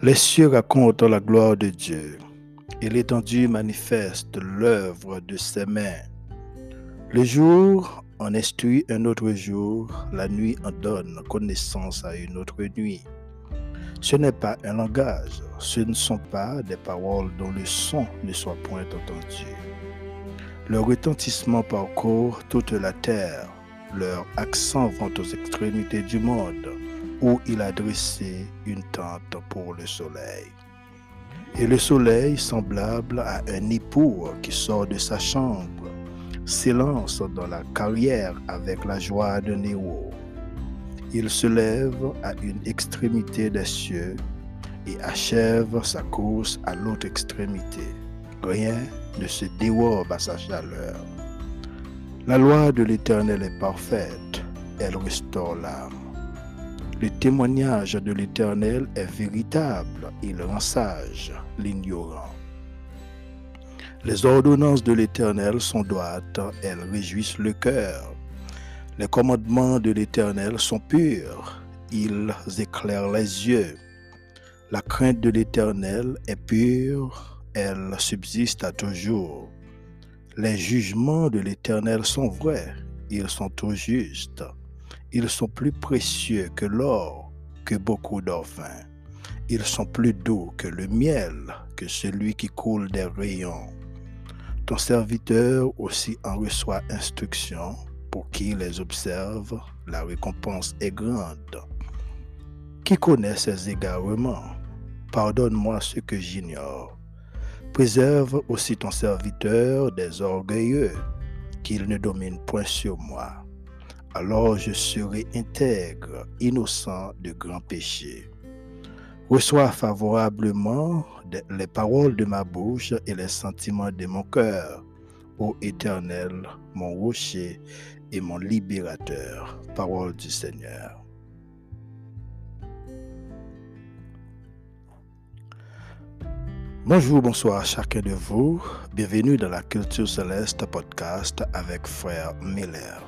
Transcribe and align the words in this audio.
Les 0.00 0.14
cieux 0.14 0.46
racontent 0.46 1.08
la 1.08 1.18
gloire 1.18 1.56
de 1.56 1.70
Dieu 1.70 2.18
et 2.80 2.88
l'étendue 2.88 3.48
manifeste 3.48 4.36
l'œuvre 4.36 5.18
de 5.18 5.36
ses 5.36 5.66
mains. 5.66 6.04
Le 7.10 7.24
jour 7.24 8.04
en 8.20 8.32
instruit 8.32 8.84
un 8.90 9.06
autre 9.06 9.32
jour, 9.32 9.90
la 10.12 10.28
nuit 10.28 10.56
en 10.62 10.70
donne 10.70 11.18
connaissance 11.28 12.04
à 12.04 12.14
une 12.14 12.36
autre 12.36 12.62
nuit. 12.76 13.02
Ce 14.00 14.14
n'est 14.14 14.30
pas 14.30 14.56
un 14.62 14.74
langage, 14.74 15.42
ce 15.58 15.80
ne 15.80 15.94
sont 15.94 16.20
pas 16.30 16.62
des 16.62 16.76
paroles 16.76 17.32
dont 17.36 17.50
le 17.50 17.66
son 17.66 18.06
ne 18.22 18.32
soit 18.32 18.56
point 18.62 18.82
entendu. 18.82 19.46
Leur 20.68 20.86
retentissement 20.86 21.64
parcourt 21.64 22.38
toute 22.48 22.70
la 22.70 22.92
terre, 22.92 23.48
leur 23.96 24.24
accent 24.36 24.86
vont 25.00 25.10
aux 25.18 25.34
extrémités 25.34 26.02
du 26.02 26.20
monde, 26.20 26.68
où 27.20 27.40
il 27.46 27.60
a 27.60 27.72
dressé 27.72 28.46
une 28.66 28.82
tente 28.92 29.36
pour 29.48 29.74
le 29.74 29.86
soleil. 29.86 30.46
Et 31.58 31.66
le 31.66 31.78
soleil, 31.78 32.38
semblable 32.38 33.20
à 33.20 33.40
un 33.48 33.70
époux 33.70 34.28
qui 34.42 34.52
sort 34.52 34.86
de 34.86 34.98
sa 34.98 35.18
chambre, 35.18 35.90
s'élance 36.44 37.22
dans 37.34 37.46
la 37.46 37.62
carrière 37.74 38.34
avec 38.48 38.84
la 38.84 38.98
joie 38.98 39.40
de 39.40 39.54
Néo. 39.54 40.10
Il 41.12 41.28
se 41.28 41.46
lève 41.46 42.12
à 42.22 42.34
une 42.42 42.60
extrémité 42.66 43.50
des 43.50 43.64
cieux 43.64 44.16
et 44.86 45.00
achève 45.02 45.82
sa 45.82 46.02
course 46.02 46.60
à 46.64 46.74
l'autre 46.74 47.06
extrémité. 47.06 47.88
Rien 48.42 48.78
ne 49.20 49.26
se 49.26 49.46
dérobe 49.58 50.12
à 50.12 50.18
sa 50.18 50.36
chaleur. 50.36 50.96
La 52.26 52.38
loi 52.38 52.72
de 52.72 52.84
l'Éternel 52.84 53.42
est 53.42 53.58
parfaite, 53.58 54.42
elle 54.78 54.96
restaure 54.96 55.56
l'âme. 55.56 55.97
Le 57.00 57.10
témoignage 57.10 57.92
de 57.92 58.12
l'Éternel 58.12 58.88
est 58.96 59.04
véritable, 59.04 60.10
il 60.20 60.42
rend 60.42 60.58
sage 60.58 61.32
l'ignorant. 61.56 62.34
Les 64.04 64.26
ordonnances 64.26 64.82
de 64.82 64.94
l'Éternel 64.94 65.60
sont 65.60 65.82
droites, 65.82 66.40
elles 66.64 66.82
réjouissent 66.90 67.38
le 67.38 67.52
cœur. 67.52 68.12
Les 68.98 69.06
commandements 69.06 69.78
de 69.78 69.92
l'Éternel 69.92 70.58
sont 70.58 70.80
purs, 70.80 71.62
ils 71.92 72.34
éclairent 72.58 73.12
les 73.12 73.46
yeux. 73.46 73.76
La 74.72 74.80
crainte 74.82 75.20
de 75.20 75.30
l'Éternel 75.30 76.16
est 76.26 76.34
pure, 76.34 77.40
elle 77.54 77.94
subsiste 77.98 78.64
à 78.64 78.72
toujours. 78.72 79.48
Les 80.36 80.56
jugements 80.56 81.30
de 81.30 81.38
l'Éternel 81.38 82.04
sont 82.04 82.28
vrais, 82.28 82.74
ils 83.08 83.28
sont 83.28 83.50
tout 83.50 83.70
justes. 83.70 84.42
Ils 85.10 85.28
sont 85.30 85.48
plus 85.48 85.72
précieux 85.72 86.50
que 86.54 86.66
l'or, 86.66 87.32
que 87.64 87.76
beaucoup 87.76 88.20
d'or 88.20 88.44
Ils 89.48 89.64
sont 89.64 89.86
plus 89.86 90.12
doux 90.12 90.52
que 90.58 90.68
le 90.68 90.86
miel, 90.86 91.34
que 91.76 91.88
celui 91.88 92.34
qui 92.34 92.48
coule 92.48 92.90
des 92.90 93.04
rayons. 93.04 93.70
Ton 94.66 94.76
serviteur 94.76 95.70
aussi 95.80 96.18
en 96.24 96.36
reçoit 96.36 96.82
instruction 96.90 97.74
pour 98.10 98.28
qui 98.30 98.54
les 98.54 98.80
observe, 98.80 99.58
la 99.86 100.04
récompense 100.04 100.76
est 100.80 100.94
grande. 100.94 101.56
Qui 102.84 102.96
connaît 102.96 103.36
ses 103.36 103.70
égarements? 103.70 104.56
Pardonne-moi 105.10 105.80
ce 105.80 106.00
que 106.00 106.18
j'ignore. 106.18 106.98
Préserve 107.72 108.42
aussi 108.48 108.76
ton 108.76 108.90
serviteur 108.90 109.90
des 109.92 110.20
orgueilleux, 110.20 110.92
qu'il 111.62 111.88
ne 111.88 111.96
domine 111.96 112.38
point 112.44 112.64
sur 112.64 112.98
moi. 112.98 113.37
Alors 114.18 114.58
je 114.58 114.72
serai 114.72 115.24
intègre, 115.32 116.26
innocent 116.40 117.12
de 117.20 117.30
grands 117.30 117.60
péchés. 117.60 118.28
Reçois 119.30 119.70
favorablement 119.70 121.06
les 121.50 121.68
paroles 121.68 122.16
de 122.16 122.24
ma 122.24 122.42
bouche 122.42 122.94
et 123.06 123.14
les 123.14 123.28
sentiments 123.28 123.92
de 123.92 124.06
mon 124.06 124.24
cœur, 124.24 124.84
ô 125.38 125.54
Éternel, 125.62 126.32
mon 126.74 126.94
rocher 126.94 127.60
et 128.10 128.20
mon 128.20 128.38
libérateur. 128.38 129.62
Parole 129.76 130.16
du 130.16 130.30
Seigneur. 130.30 131.04
Bonjour, 136.84 137.22
bonsoir 137.22 137.60
à 137.60 137.64
chacun 137.64 138.00
de 138.00 138.10
vous. 138.10 138.60
Bienvenue 138.92 139.36
dans 139.36 139.50
la 139.50 139.62
Culture 139.62 140.08
Céleste 140.08 140.66
podcast 140.66 141.44
avec 141.54 141.86
Frère 141.86 142.34
Miller. 142.42 143.07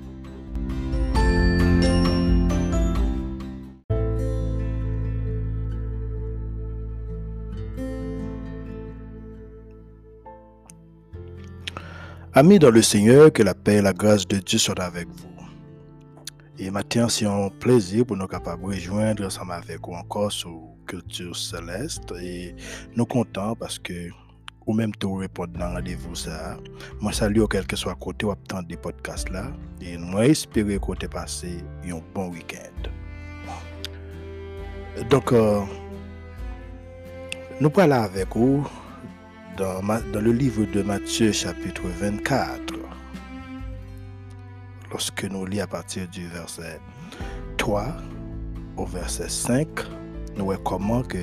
Amis 12.41 12.57
dans 12.57 12.71
le 12.71 12.81
Seigneur, 12.81 13.31
que 13.31 13.43
la 13.43 13.53
paix 13.53 13.75
et 13.75 13.81
la 13.83 13.93
grâce 13.93 14.27
de 14.27 14.37
Dieu 14.37 14.57
soient 14.57 14.81
avec 14.81 15.07
vous. 15.07 15.45
Et 16.57 16.71
maintenant, 16.71 17.07
c'est 17.07 17.27
un 17.27 17.49
plaisir 17.49 18.03
pour 18.03 18.17
nous 18.17 18.25
capables 18.25 18.63
de 18.63 18.67
rejoindre 18.69 19.27
ensemble 19.27 19.51
avec 19.51 19.79
vous 19.85 19.93
encore 19.93 20.31
sur 20.31 20.59
Culture 20.87 21.37
Céleste. 21.37 22.11
Et 22.19 22.55
nous 22.95 23.05
comptons 23.05 23.53
parce 23.53 23.77
que, 23.77 24.09
ou 24.65 24.73
même 24.73 24.91
tout 24.95 25.13
répondre 25.13 25.53
dans 25.55 25.71
rendez-vous 25.71 26.15
ça. 26.15 26.57
Moi, 26.99 27.13
salue 27.13 27.43
quel 27.47 27.67
que 27.67 27.75
soit 27.75 27.93
côté 27.93 28.25
ou 28.25 28.31
attendre 28.31 28.67
des 28.67 28.77
podcasts 28.77 29.29
là. 29.29 29.51
Et 29.79 29.99
moi, 29.99 30.25
espérer 30.25 30.79
vous 30.79 30.95
passé 30.95 31.59
un 31.85 32.01
bon 32.15 32.29
week-end. 32.29 32.89
Donc, 35.11 35.31
euh, 35.31 35.61
nous 37.59 37.69
parlons 37.69 38.01
avec 38.01 38.35
vous 38.35 38.67
dans, 39.57 39.81
le 40.13 40.31
livre 40.31 40.65
de 40.65 40.81
Matthieu 40.81 41.31
chapitre 41.31 41.83
24, 41.99 42.73
lorsque 44.89 45.23
nous 45.25 45.45
lisons 45.45 45.63
à 45.63 45.67
partir 45.67 46.07
du 46.07 46.27
verset 46.27 46.79
3 47.57 47.87
au 48.77 48.85
verset 48.85 49.29
5, 49.29 49.67
nous 50.37 50.45
voyons 50.45 51.03
que 51.03 51.17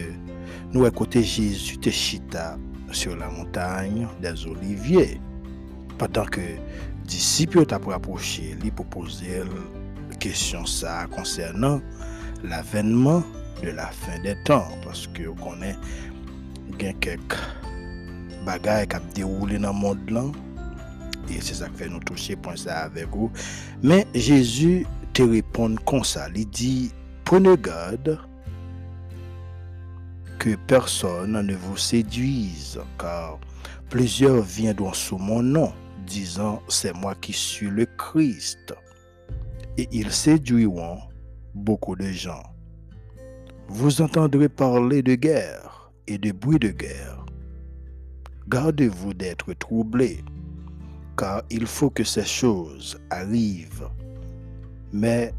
nous 0.72 0.87
écoutons 0.87 1.22
Jésus 1.22 1.78
te 1.78 1.91
chita 1.91 2.59
sur 2.93 3.16
la 3.16 3.28
montagne 3.28 4.06
des 4.21 4.47
Oliviers. 4.47 5.21
Pendant 5.97 6.25
que 6.25 6.41
disciples 7.04 7.66
t'a 7.66 7.77
approché 7.77 8.57
lui 8.63 8.71
pour 8.71 8.86
poser 8.86 9.42
question 10.21 10.66
ça 10.66 11.07
concernant 11.10 11.80
l'avènement 12.42 13.22
de 13.63 13.71
la 13.71 13.86
fin 13.86 14.19
des 14.22 14.36
temps. 14.45 14.69
Parce 14.84 15.07
que 15.09 15.25
vous 15.25 15.34
connaissez 15.34 15.78
quelques 16.78 17.36
bagay 18.47 18.87
kap 18.91 19.05
deroule 19.17 19.59
nan 19.63 19.77
moun 19.79 20.01
lan. 20.13 20.31
E 21.29 21.41
se 21.45 21.59
sa 21.59 21.69
kfe 21.73 21.91
nou 21.91 22.05
touche 22.09 22.37
pon 22.43 22.57
sa 22.59 22.87
te 25.19 25.25
repon 25.27 25.75
kon 25.89 26.05
sa 26.07 26.29
li 26.31 26.45
di 26.55 26.93
pone 27.27 27.57
gade 27.59 28.15
ke 30.39 30.53
person 30.71 31.35
ne 31.43 31.57
vou 31.59 31.75
seduize 31.81 32.79
kar 33.03 33.35
plezior 33.91 34.45
viendon 34.47 34.95
sou 34.95 35.19
moun 35.19 35.51
nan 35.57 35.75
dizan 36.07 36.61
se 36.71 36.93
mwa 36.95 37.17
ki 37.19 37.35
su 37.35 37.73
le 37.75 37.89
Christ. 37.99 38.77
E 39.79 39.89
il 39.91 40.13
seduiwan 40.15 41.03
boko 41.55 41.97
de 41.99 42.13
jan 42.15 42.43
vous 43.69 44.01
entendrez 44.01 44.49
parler 44.49 45.03
de 45.03 45.15
guerre 45.15 45.93
et 46.07 46.19
de 46.19 46.33
bruit 46.33 46.59
de 46.59 46.71
guerre 46.71 47.17
Gardez-vous 48.48 49.12
d'être 49.12 49.53
troublés, 49.53 50.24
car 51.18 51.42
il 51.50 51.66
faut 51.66 51.91
que 51.91 52.03
ces 52.03 52.24
choses 52.24 52.98
arrivent, 53.10 53.91
mais 54.91 55.34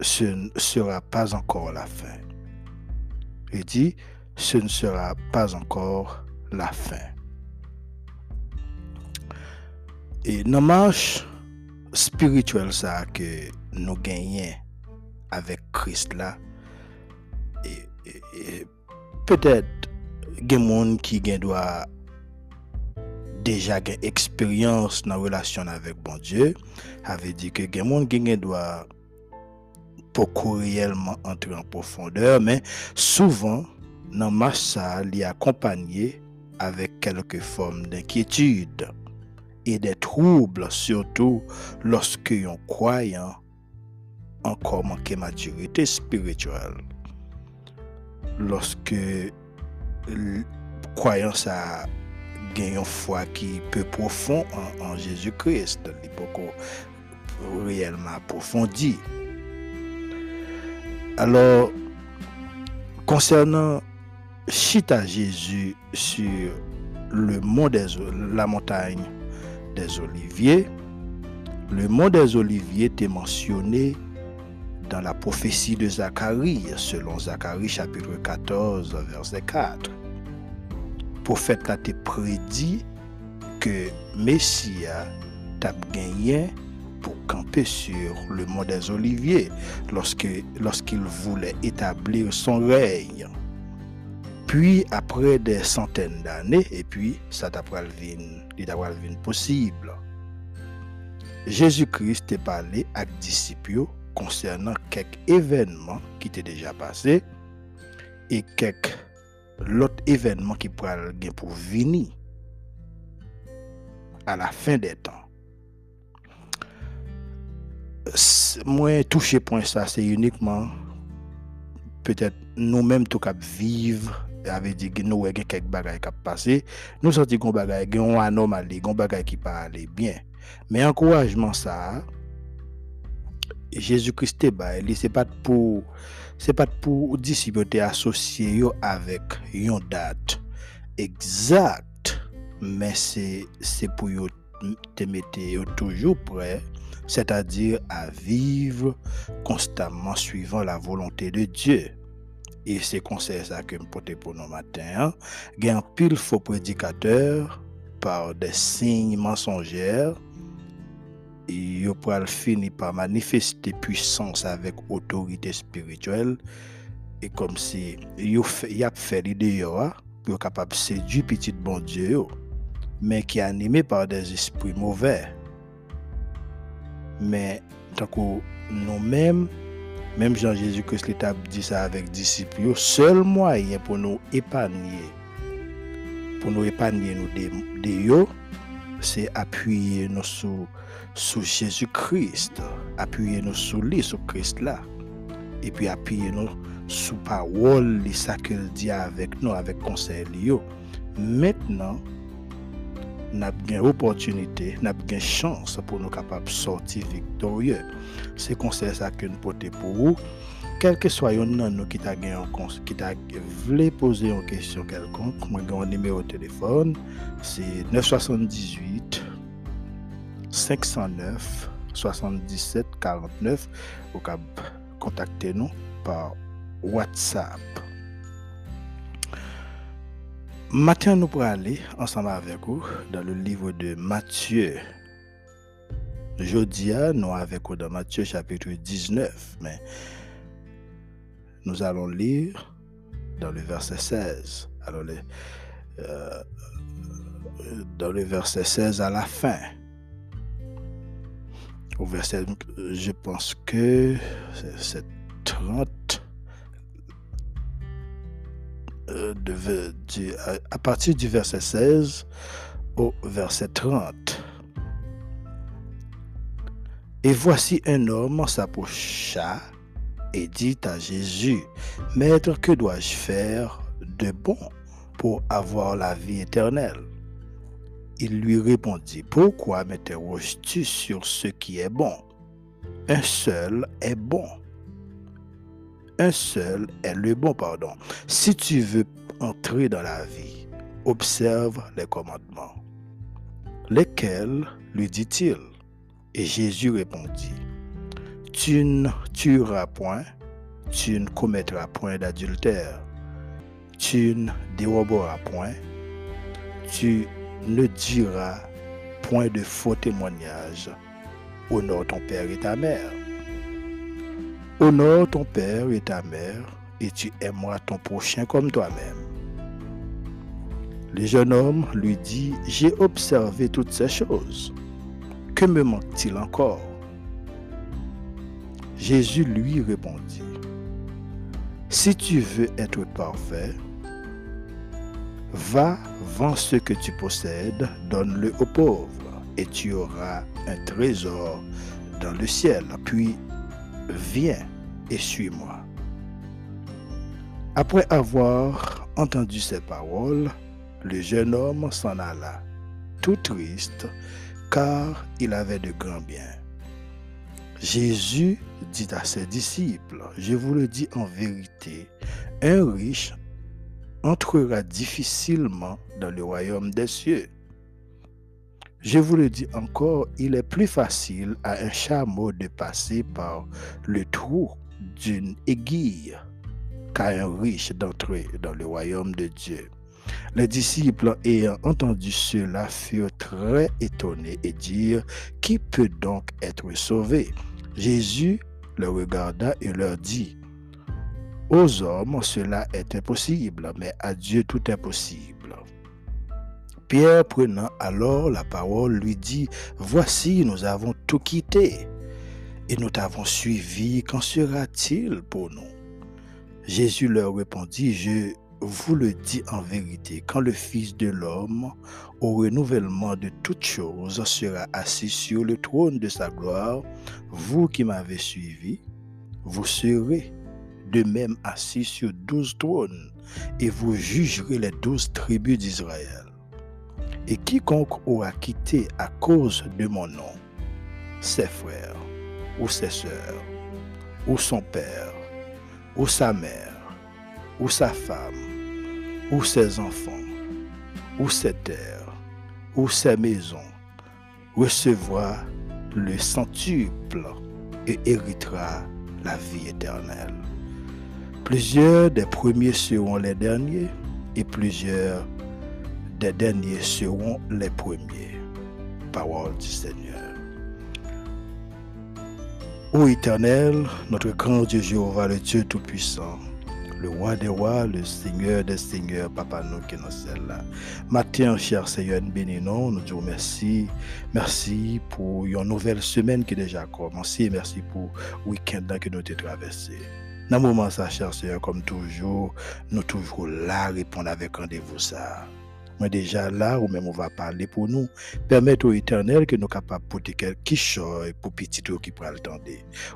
ce 0.00 0.24
ne 0.24 0.48
sera 0.56 1.00
pas 1.00 1.34
encore 1.34 1.72
la 1.72 1.86
fin. 1.86 2.18
Il 3.52 3.64
dit, 3.64 3.96
ce 4.36 4.58
ne 4.58 4.68
sera 4.68 5.14
pas 5.32 5.54
encore 5.56 6.24
la 6.52 6.68
fin. 6.68 7.14
Et 10.24 10.44
dans 10.44 10.60
marche 10.60 11.26
spirituelle 11.92 12.72
ça 12.72 13.06
que 13.06 13.48
nous 13.72 13.96
gagnons 13.96 14.52
avec 15.30 15.60
Christ 15.72 16.14
là. 16.14 16.36
Et, 17.64 18.66
peut-être, 19.26 19.66
il 20.38 20.52
y 20.52 20.54
a 20.54 20.96
qui 20.98 21.20
doit 21.20 21.86
déjà 21.86 21.95
une 23.46 23.96
expérience 24.02 25.02
dans 25.02 25.10
la 25.10 25.16
relation 25.16 25.62
avec 25.68 25.96
bon 26.02 26.18
Dieu, 26.18 26.54
avait 27.04 27.32
dit 27.32 27.52
que 27.52 27.62
a 27.62 28.06
qui 28.06 28.36
doit 28.36 28.86
pas 30.12 30.24
réellement 30.44 31.16
entrer 31.24 31.54
en 31.54 31.62
profondeur, 31.62 32.40
mais 32.40 32.62
souvent, 32.94 33.64
dans 34.12 34.30
ma 34.30 34.52
salle, 34.52 35.10
accompagné 35.22 36.20
avec 36.58 37.00
quelques 37.00 37.40
formes 37.40 37.86
d'inquiétude 37.86 38.88
et 39.66 39.78
des 39.78 39.94
troubles, 39.94 40.66
surtout 40.70 41.42
lorsque 41.84 42.32
un 42.32 42.56
croyant 42.66 43.34
encore 44.42 44.84
manque 44.84 45.10
maturité 45.16 45.86
spirituelle. 45.86 46.74
Une 52.58 52.84
foi 52.84 53.26
qui 53.26 53.60
peut 53.70 53.84
profond 53.84 54.46
en, 54.80 54.96
Jésus-Christ, 54.96 55.80
l'époque 56.02 56.54
réellement 57.66 58.14
approfondi. 58.16 58.96
Alors, 61.18 61.70
concernant 63.04 63.82
Chita 64.48 65.04
Jésus 65.04 65.76
sur 65.92 66.50
le 67.10 67.40
mont 67.40 67.68
des, 67.68 67.86
la 68.32 68.46
montagne 68.46 69.04
des 69.74 70.00
Oliviers, 70.00 70.66
le 71.70 71.88
mont 71.88 72.08
des 72.08 72.36
Oliviers 72.36 72.86
était 72.86 73.08
mentionné 73.08 73.94
dans 74.88 75.02
la 75.02 75.12
prophétie 75.12 75.76
de 75.76 75.88
Zacharie, 75.88 76.64
selon 76.76 77.18
Zacharie 77.18 77.68
chapitre 77.68 78.16
14, 78.22 78.96
verset 79.10 79.42
4. 79.42 79.90
Le 81.26 81.34
prophète 81.34 81.68
a 81.70 81.76
prédit 82.04 82.84
que 83.58 83.88
Messia 84.16 85.08
t'a 85.58 85.74
gagné 85.92 86.50
pour 87.02 87.16
camper 87.26 87.64
sur 87.64 88.14
le 88.30 88.46
mont 88.46 88.62
des 88.62 88.92
Oliviers 88.92 89.50
lorsqu'il 89.92 91.00
voulait 91.00 91.56
établir 91.64 92.32
son 92.32 92.64
règne. 92.68 93.26
Puis, 94.46 94.84
après 94.92 95.40
des 95.40 95.64
centaines 95.64 96.22
d'années, 96.22 96.64
et 96.70 96.84
puis, 96.84 97.18
ça 97.30 97.50
t'a 97.50 97.64
le 97.82 97.88
possible. 99.24 99.96
Jésus-Christ 101.48 102.30
est 102.30 102.44
parlé 102.44 102.86
à 102.94 103.04
disciples 103.04 103.86
concernant 104.14 104.74
quelques 104.90 105.18
événements 105.26 106.00
qui 106.20 106.28
étaient 106.28 106.44
déjà 106.44 106.72
passés 106.72 107.24
et 108.30 108.44
quelques 108.56 109.05
autres 109.60 110.02
événements 110.06 110.54
qui 110.54 110.68
pourraient 110.68 111.12
pour 111.34 111.50
venir 111.50 112.08
à 114.26 114.36
la 114.36 114.48
fin 114.48 114.76
des 114.78 114.96
temps. 114.96 115.12
Moi, 118.64 119.04
toucher 119.04 119.40
point 119.40 119.62
ça, 119.62 119.86
c'est 119.86 120.06
uniquement 120.06 120.68
peut-être 122.02 122.36
nous-mêmes 122.56 123.06
tout 123.06 123.18
cap 123.18 123.36
vivre 123.38 124.26
avait 124.48 124.74
dit 124.74 124.90
que 124.92 125.02
nous 125.02 125.26
avons 125.26 125.32
quelques 125.32 125.64
bagages 125.64 126.00
qui 126.00 126.08
passé 126.22 126.64
nous 127.02 127.10
senti 127.10 127.36
qu'on 127.36 127.50
bagages 127.50 127.88
qui 127.88 127.98
ont 127.98 128.20
anomalie 128.20 128.80
gon 128.80 128.94
bagages 128.94 129.24
qui 129.24 129.36
pas 129.36 129.62
aller 129.62 129.88
bien 129.88 130.14
mais 130.70 130.84
encouragement 130.84 131.52
ça 131.52 132.04
Jésus-Christ 133.72 134.44
est 134.44 134.50
bah 134.50 134.72
c'est 134.94 135.08
pas 135.08 135.24
pour 135.24 135.82
c'est 136.38 136.52
pas 136.52 136.66
pour 136.66 137.18
disciples 137.18 137.66
associé 137.80 138.62
avec 138.82 139.22
une 139.52 139.80
date 139.90 140.40
exacte 140.98 142.20
mais 142.60 142.94
c'est 142.94 143.44
c'est 143.60 143.94
pour 143.96 144.08
te 144.94 145.04
mettre 145.04 145.74
toujours 145.76 146.16
prêt 146.24 146.62
c'est-à-dire 147.06 147.78
à 147.88 148.10
vivre 148.10 148.96
constamment 149.44 150.16
suivant 150.16 150.62
la 150.62 150.78
volonté 150.78 151.30
de 151.30 151.44
Dieu. 151.44 151.90
Et 152.64 152.80
c'est 152.80 153.00
conseil 153.00 153.44
ça 153.44 153.62
que 153.62 153.76
me 153.76 153.84
porter 153.84 154.16
pour 154.16 154.34
nos 154.34 154.48
matins. 154.48 155.12
Il 155.58 155.64
y 155.64 155.70
a 155.70 155.76
un 155.76 155.82
pile 155.94 156.16
faux 156.16 156.40
prédicateur 156.40 157.62
par 158.00 158.34
des 158.34 158.52
signes 158.52 159.16
mensongers. 159.16 160.12
Et 161.48 161.86
pourra 162.00 162.26
finir 162.26 162.72
par 162.76 162.92
manifester 162.92 163.72
puissance 163.80 164.44
avec 164.44 164.74
autorité 164.88 165.52
spirituelle. 165.52 166.36
Et 167.22 167.28
comme 167.28 167.56
si 167.56 167.96
il 168.18 168.84
a 168.84 168.90
fait 168.94 169.22
l'idée 169.22 169.64
pour 170.24 170.38
capable 170.38 170.72
de 170.72 170.76
séduire 170.76 171.24
petit 171.26 171.52
bon 171.52 171.80
Dieu, 171.80 172.22
mais 173.00 173.22
qui 173.22 173.38
est 173.38 173.42
animé 173.42 173.82
par 173.82 174.06
des 174.08 174.32
esprits 174.32 174.74
mauvais. 174.74 175.24
Mais 177.20 177.62
tant 177.94 178.06
que 178.06 178.40
nous-mêmes, 178.70 179.48
même 180.18 180.36
Jean-Jésus-Christ 180.36 181.22
a 181.24 181.34
dit 181.50 181.62
ça 181.62 181.82
avec 181.84 182.10
disciples, 182.10 182.74
seul 182.74 183.22
moyen 183.22 183.78
pour 183.78 183.98
nous 183.98 184.18
épargner, 184.32 185.04
pour 186.40 186.50
nous 186.50 186.64
épargner 186.64 187.14
nous 187.14 187.28
de, 187.28 188.26
c'est 189.00 189.28
appuyer 189.34 190.08
nous 190.08 190.22
sur, 190.22 190.66
Jésus-Christ, 191.42 192.62
appuyer 192.98 193.40
nous 193.40 193.54
sur 193.54 193.80
lui, 193.80 194.02
sur 194.02 194.18
Christ 194.26 194.60
là, 194.60 194.80
et 195.62 195.70
puis 195.70 195.88
appuyer 195.88 196.30
nous 196.30 196.48
sur 196.88 197.16
parole, 197.18 198.02
ça 198.12 198.36
qu'il 198.36 198.68
dit 198.74 198.90
avec 198.90 199.42
nous, 199.42 199.52
avec 199.52 199.78
conseil. 199.78 200.24
Maintenant, 201.18 201.98
n'a 203.32 203.50
bien 203.50 203.82
opportunité, 203.82 204.76
n'a 204.82 204.92
bien 204.92 205.18
chance 205.18 205.78
pour 205.86 205.98
nous 205.98 206.10
capables 206.10 206.44
de 206.44 206.50
sortir 206.50 207.06
victorieux. 207.08 207.80
C'est 208.36 208.56
conseil 208.56 208.94
ça 208.94 209.10
que 209.10 209.26
nous 209.26 209.38
portons 209.38 209.70
pour 209.80 209.94
vous. 209.94 210.16
Quel 210.78 210.98
que 210.98 211.08
soit 211.08 211.30
un 211.30 211.46
nous 211.46 211.86
qui 211.86 211.98
t'a 211.98 212.14
qui 212.14 212.94
t'a 212.94 213.14
voulu 213.64 213.90
poser 213.90 214.28
une 214.28 214.44
question 214.44 214.84
quelconque, 214.84 215.50
moi 215.50 215.62
j'ai 215.66 215.74
un 215.74 215.86
numéro 215.86 216.22
de 216.22 216.28
téléphone, 216.28 216.94
c'est 217.42 217.90
978 217.90 219.25
509 220.56 221.70
77 221.92 222.86
49. 223.00 223.68
Vous 224.12 224.20
pouvez 224.20 224.36
contacter 224.98 225.52
nous 225.52 225.70
par 226.04 226.34
WhatsApp. 226.82 227.60
Matin, 230.72 231.16
nous 231.16 231.28
pourrons 231.28 231.44
aller 231.44 231.80
ensemble 231.98 232.28
avec 232.28 232.58
vous 232.66 232.84
dans 233.12 233.22
le 233.22 233.34
livre 233.34 233.72
de 233.72 233.94
Matthieu. 233.94 234.78
Jeudi, 236.38 236.92
nous 237.14 237.32
avec 237.32 237.62
vous 237.68 237.76
dans 237.76 237.88
Matthieu 237.88 238.24
chapitre 238.24 238.68
19, 238.70 239.58
mais 239.60 239.80
nous 241.64 241.82
allons 241.82 242.08
lire 242.08 242.74
dans 243.40 243.50
le 243.50 243.60
verset 243.60 243.96
16. 243.96 244.68
Alors, 244.86 245.04
euh, 245.98 246.42
dans 247.98 248.12
le 248.12 248.22
verset 248.24 248.64
16 248.64 249.00
à 249.00 249.10
la 249.10 249.22
fin. 249.22 249.58
Au 251.98 252.04
verset, 252.04 252.44
je 252.92 253.10
pense 253.10 253.54
que 253.64 254.16
c'est 254.76 255.04
30 255.44 256.22
euh, 259.08 259.34
à 260.70 260.78
partir 260.78 261.14
du 261.14 261.28
verset 261.28 261.60
16 261.60 262.26
au 262.96 263.14
verset 263.22 263.68
30. 263.68 264.14
Et 267.22 267.32
voici 267.32 267.80
un 267.86 268.08
homme 268.08 268.46
s'approcha 268.46 269.60
et 270.34 270.48
dit 270.48 270.78
à 270.84 270.98
Jésus, 270.98 271.60
Maître, 272.14 272.60
que 272.60 272.72
dois-je 272.72 273.14
faire 273.14 273.80
de 274.00 274.32
bon 274.32 274.58
pour 275.18 275.42
avoir 275.48 275.96
la 275.96 276.14
vie 276.14 276.40
éternelle? 276.40 277.15
Il 278.18 278.40
lui 278.40 278.58
répondit, 278.58 279.22
Pourquoi 279.22 279.84
m'interroges-tu 279.84 280.84
sur 280.84 281.26
ce 281.26 281.48
qui 281.48 281.80
est 281.80 281.90
bon? 281.90 282.14
Un 283.08 283.22
seul 283.22 283.86
est 284.00 284.14
bon. 284.14 284.46
Un 286.18 286.30
seul 286.30 286.86
est 287.02 287.14
le 287.14 287.34
bon 287.34 287.52
pardon. 287.52 287.90
Si 288.26 288.54
tu 288.54 288.80
veux 288.80 289.04
entrer 289.40 289.88
dans 289.88 290.02
la 290.02 290.24
vie, 290.24 290.66
observe 291.04 291.82
les 291.96 292.06
commandements. 292.06 292.74
Lesquels? 293.90 294.66
lui 294.94 295.08
dit-il. 295.08 295.58
Et 296.34 296.44
Jésus 296.44 296.90
répondit, 296.90 297.54
Tu 298.52 298.84
ne 298.84 299.10
tueras 299.34 299.86
point, 299.86 300.24
tu 300.90 301.20
ne 301.20 301.28
commettras 301.28 301.86
point 301.86 302.18
d'adultère, 302.18 303.02
tu 303.98 304.34
ne 304.34 304.50
déroberas 304.76 305.38
point, 305.50 305.72
tu 306.90 307.26
ne 307.66 307.86
diras 307.86 308.60
point 309.22 309.48
de 309.48 309.60
faux 309.60 309.94
témoignages, 309.94 310.90
honore 311.70 312.06
ton 312.06 312.20
père 312.28 312.50
et 312.50 312.58
ta 312.58 312.76
mère 312.76 313.10
Honore 314.78 315.26
ton 315.30 315.44
père 315.44 315.90
et 315.90 316.00
ta 316.00 316.20
mère, 316.22 316.62
et 317.00 317.10
tu 317.10 317.32
aimeras 317.40 317.78
ton 317.78 317.96
prochain 317.96 318.44
comme 318.44 318.70
toi-même. 318.70 319.16
Le 321.14 321.24
jeune 321.24 321.50
homme 321.54 321.86
lui 321.94 322.18
dit, 322.18 322.52
J'ai 322.66 322.92
observé 322.98 323.70
toutes 323.70 323.90
ces 323.90 324.08
choses. 324.08 324.74
Que 325.54 325.64
me 325.64 325.82
manque-t-il 325.82 326.36
encore? 326.36 326.82
Jésus 328.98 329.44
lui 329.44 329.80
répondit, 329.80 330.42
Si 331.88 332.14
tu 332.14 332.40
veux 332.40 332.68
être 332.76 333.06
parfait, 333.14 333.72
va, 335.56 335.98
vends 336.36 336.56
ce 336.56 336.76
que 336.76 336.94
tu 336.94 337.12
possèdes, 337.12 337.88
donne-le 338.10 338.54
aux 338.60 338.66
pauvres, 338.66 339.42
et 339.56 339.66
tu 339.66 339.92
auras 339.92 340.42
un 340.66 340.84
trésor 340.84 341.62
dans 342.20 342.32
le 342.32 342.46
ciel. 342.46 342.84
Puis 343.04 343.36
viens 344.08 344.66
et 345.10 345.18
suis-moi. 345.18 345.80
Après 347.74 348.06
avoir 348.10 349.08
entendu 349.16 349.60
ces 349.60 349.80
paroles, 349.80 350.50
le 351.02 351.20
jeune 351.20 351.54
homme 351.54 351.90
s'en 351.90 352.18
alla, 352.18 352.62
tout 353.22 353.36
triste, 353.36 354.06
car 354.70 355.26
il 355.40 355.52
avait 355.52 355.78
de 355.78 355.92
grands 355.92 356.20
biens. 356.20 356.42
Jésus 357.80 358.58
dit 358.92 359.08
à 359.12 359.24
ses 359.24 359.46
disciples, 359.46 360.22
je 360.38 360.54
vous 360.54 360.74
le 360.74 360.88
dis 360.88 361.08
en 361.14 361.24
vérité, 361.24 362.08
un 362.62 362.90
riche 362.92 363.34
entrera 364.26 364.82
difficilement 364.82 365.98
dans 366.20 366.30
le 366.30 366.42
royaume 366.42 366.90
des 366.90 367.06
cieux. 367.06 367.46
Je 369.00 369.18
vous 369.18 369.36
le 369.36 369.48
dis 369.48 369.66
encore, 369.72 370.26
il 370.38 370.56
est 370.56 370.62
plus 370.64 370.88
facile 370.88 371.54
à 371.62 371.74
un 371.84 371.90
chameau 371.90 372.50
de 372.50 372.66
passer 372.66 373.22
par 373.22 373.66
le 374.04 374.24
trou 374.24 374.70
d'une 375.14 375.54
aiguille 375.66 376.36
qu'à 377.14 377.28
un 377.28 377.60
riche 377.60 377.92
d'entrer 377.92 378.46
dans 378.60 378.74
le 378.74 378.84
royaume 378.84 379.34
de 379.34 379.46
Dieu. 379.46 379.88
Les 380.56 380.66
disciples 380.66 381.36
ayant 381.44 381.76
entendu 381.84 382.32
cela 382.32 382.88
furent 382.88 383.36
très 383.38 383.88
étonnés 384.00 384.58
et 384.64 384.72
dirent, 384.72 385.24
Qui 385.60 385.78
peut 385.78 386.08
donc 386.08 386.48
être 386.62 386.92
sauvé? 386.96 387.50
Jésus 387.96 388.58
le 388.96 389.08
regarda 389.08 389.74
et 389.80 389.92
leur 389.92 390.16
dit, 390.16 390.56
Aux 391.68 392.02
hommes 392.02 392.42
cela 392.42 392.86
est 392.92 393.14
impossible, 393.16 393.92
mais 393.98 394.12
à 394.20 394.34
Dieu 394.34 394.62
tout 394.62 394.88
est 394.90 394.96
possible. 394.96 395.74
Pierre 397.08 397.44
prenant 397.44 397.90
alors 397.98 398.50
la 398.50 398.64
parole 398.64 399.16
lui 399.16 399.36
dit, 399.36 399.68
Voici, 399.98 400.64
nous 400.64 400.84
avons 400.84 401.14
tout 401.26 401.38
quitté 401.38 402.08
et 402.88 402.96
nous 402.96 403.10
t'avons 403.10 403.44
suivi, 403.44 404.22
qu'en 404.22 404.40
sera-t-il 404.40 405.42
pour 405.42 405.70
nous? 405.70 405.82
Jésus 406.84 407.26
leur 407.26 407.54
répondit, 407.54 408.12
Je 408.12 408.52
vous 408.80 409.16
le 409.16 409.32
dis 409.32 409.62
en 409.72 409.82
vérité, 409.82 410.44
quand 410.46 410.60
le 410.60 410.70
Fils 410.70 411.16
de 411.16 411.28
l'homme, 411.28 411.92
au 412.40 412.54
renouvellement 412.54 413.34
de 413.34 413.50
toutes 413.64 413.84
choses, 413.84 414.44
sera 414.44 414.86
assis 414.92 415.30
sur 415.30 415.64
le 415.64 415.76
trône 415.76 416.20
de 416.20 416.28
sa 416.28 416.48
gloire, 416.48 417.02
vous 417.50 417.88
qui 417.88 418.04
m'avez 418.04 418.38
suivi, 418.38 419.00
vous 419.64 419.84
serez 419.84 420.52
de 421.10 421.22
même 421.22 421.56
assis 421.64 422.04
sur 422.04 422.32
douze 422.32 422.76
trônes, 422.78 423.32
et 423.80 423.90
vous 423.90 424.14
jugerez 424.14 424.78
les 424.78 424.92
douze 425.02 425.32
tribus 425.32 425.78
d'Israël. 425.78 426.44
Et 427.48 427.56
quiconque 427.56 428.26
aura 428.26 428.52
quitté 428.52 429.06
à 429.18 429.28
cause 429.40 429.84
de 429.98 430.06
mon 430.06 430.26
nom 430.26 430.52
ses 431.40 431.66
frères, 431.66 432.16
ou 432.80 432.88
ses 432.88 433.10
sœurs, 433.10 433.62
ou 434.46 434.58
son 434.58 434.80
père, 434.80 435.32
ou 436.16 436.26
sa 436.26 436.52
mère, 436.52 436.94
ou 437.78 437.88
sa 437.88 438.08
femme, 438.08 438.54
ou 439.52 439.62
ses 439.62 440.00
enfants, 440.00 440.32
ou 441.38 441.48
ses 441.48 441.74
terres, 441.74 442.32
ou 442.96 443.08
ses 443.08 443.36
maisons, 443.36 443.76
recevra 444.74 445.56
le 446.14 446.36
centuple 446.38 447.44
et 448.06 448.18
héritera 448.24 449.02
la 449.44 449.56
vie 449.56 449.88
éternelle. 449.88 450.54
Plusieurs 451.66 452.30
des 452.30 452.46
premiers 452.46 452.92
seront 452.92 453.38
les 453.38 453.56
derniers 453.56 454.06
et 454.54 454.62
plusieurs 454.62 455.44
des 456.38 456.52
derniers 456.52 457.00
seront 457.00 457.60
les 457.68 457.90
premiers. 457.90 458.56
Parole 459.32 459.76
du 459.76 459.88
Seigneur. 459.88 460.54
Ô 463.12 463.26
Éternel, 463.26 464.06
notre 464.30 464.50
grand 464.50 464.84
Dieu 464.84 465.00
Jéhovah, 465.00 465.48
le 465.48 465.56
Dieu 465.56 465.82
Tout-Puissant, 465.82 466.60
le 467.20 467.30
roi 467.30 467.56
des 467.56 467.66
rois, 467.66 468.06
le 468.06 468.24
seigneur 468.24 468.84
des 468.84 468.96
seigneurs, 468.96 469.50
papa 469.50 469.82
nous 469.82 469.98
qui 470.06 470.14
nous 470.14 470.68
là. 470.68 470.84
Matin, 471.30 471.76
cher 471.76 472.06
Seigneur, 472.06 472.42
nous, 472.42 473.10
nous 473.10 473.20
disons 473.22 473.42
merci. 473.42 474.06
Merci 474.54 475.20
pour 475.30 475.66
une 475.66 475.82
nouvelle 475.82 476.22
semaine 476.22 476.64
qui 476.64 476.74
est 476.74 476.76
déjà 476.84 477.06
commencé. 477.06 477.68
Merci 477.70 478.02
pour 478.12 478.30
le 478.64 478.70
week-end 478.70 479.18
que 479.20 479.30
nous 479.30 479.38
avons 479.38 479.56
traversé. 479.58 480.12
Dans 480.68 480.78
ce 480.78 480.82
moment, 480.82 481.10
ça, 481.10 481.28
cher 481.28 481.54
Seigneur, 481.54 481.80
comme 481.80 482.02
toujours, 482.02 482.74
nous 483.12 483.22
toujours 483.22 483.68
là, 483.68 484.08
répondre 484.08 484.50
avec 484.50 484.76
rendez-vous 484.76 485.18
ça. 485.18 485.64
Moi 486.18 486.28
déjà 486.28 486.70
là, 486.70 486.98
ou 486.98 487.06
même 487.08 487.28
on 487.28 487.30
va 487.30 487.50
parler 487.50 487.86
pour 487.86 488.08
nous, 488.08 488.26
permettre 488.68 489.06
au 489.06 489.12
éternel 489.12 489.66
que 489.66 489.76
nous 489.76 489.86
capables 489.86 490.24
de 490.24 490.28
porter 490.28 490.54
quelque 490.54 490.94
chose 490.96 491.52
pour 491.62 491.72
petit 491.72 492.02
qui 492.02 492.30
prend 492.32 492.50
le 492.50 492.58
temps. 492.58 492.78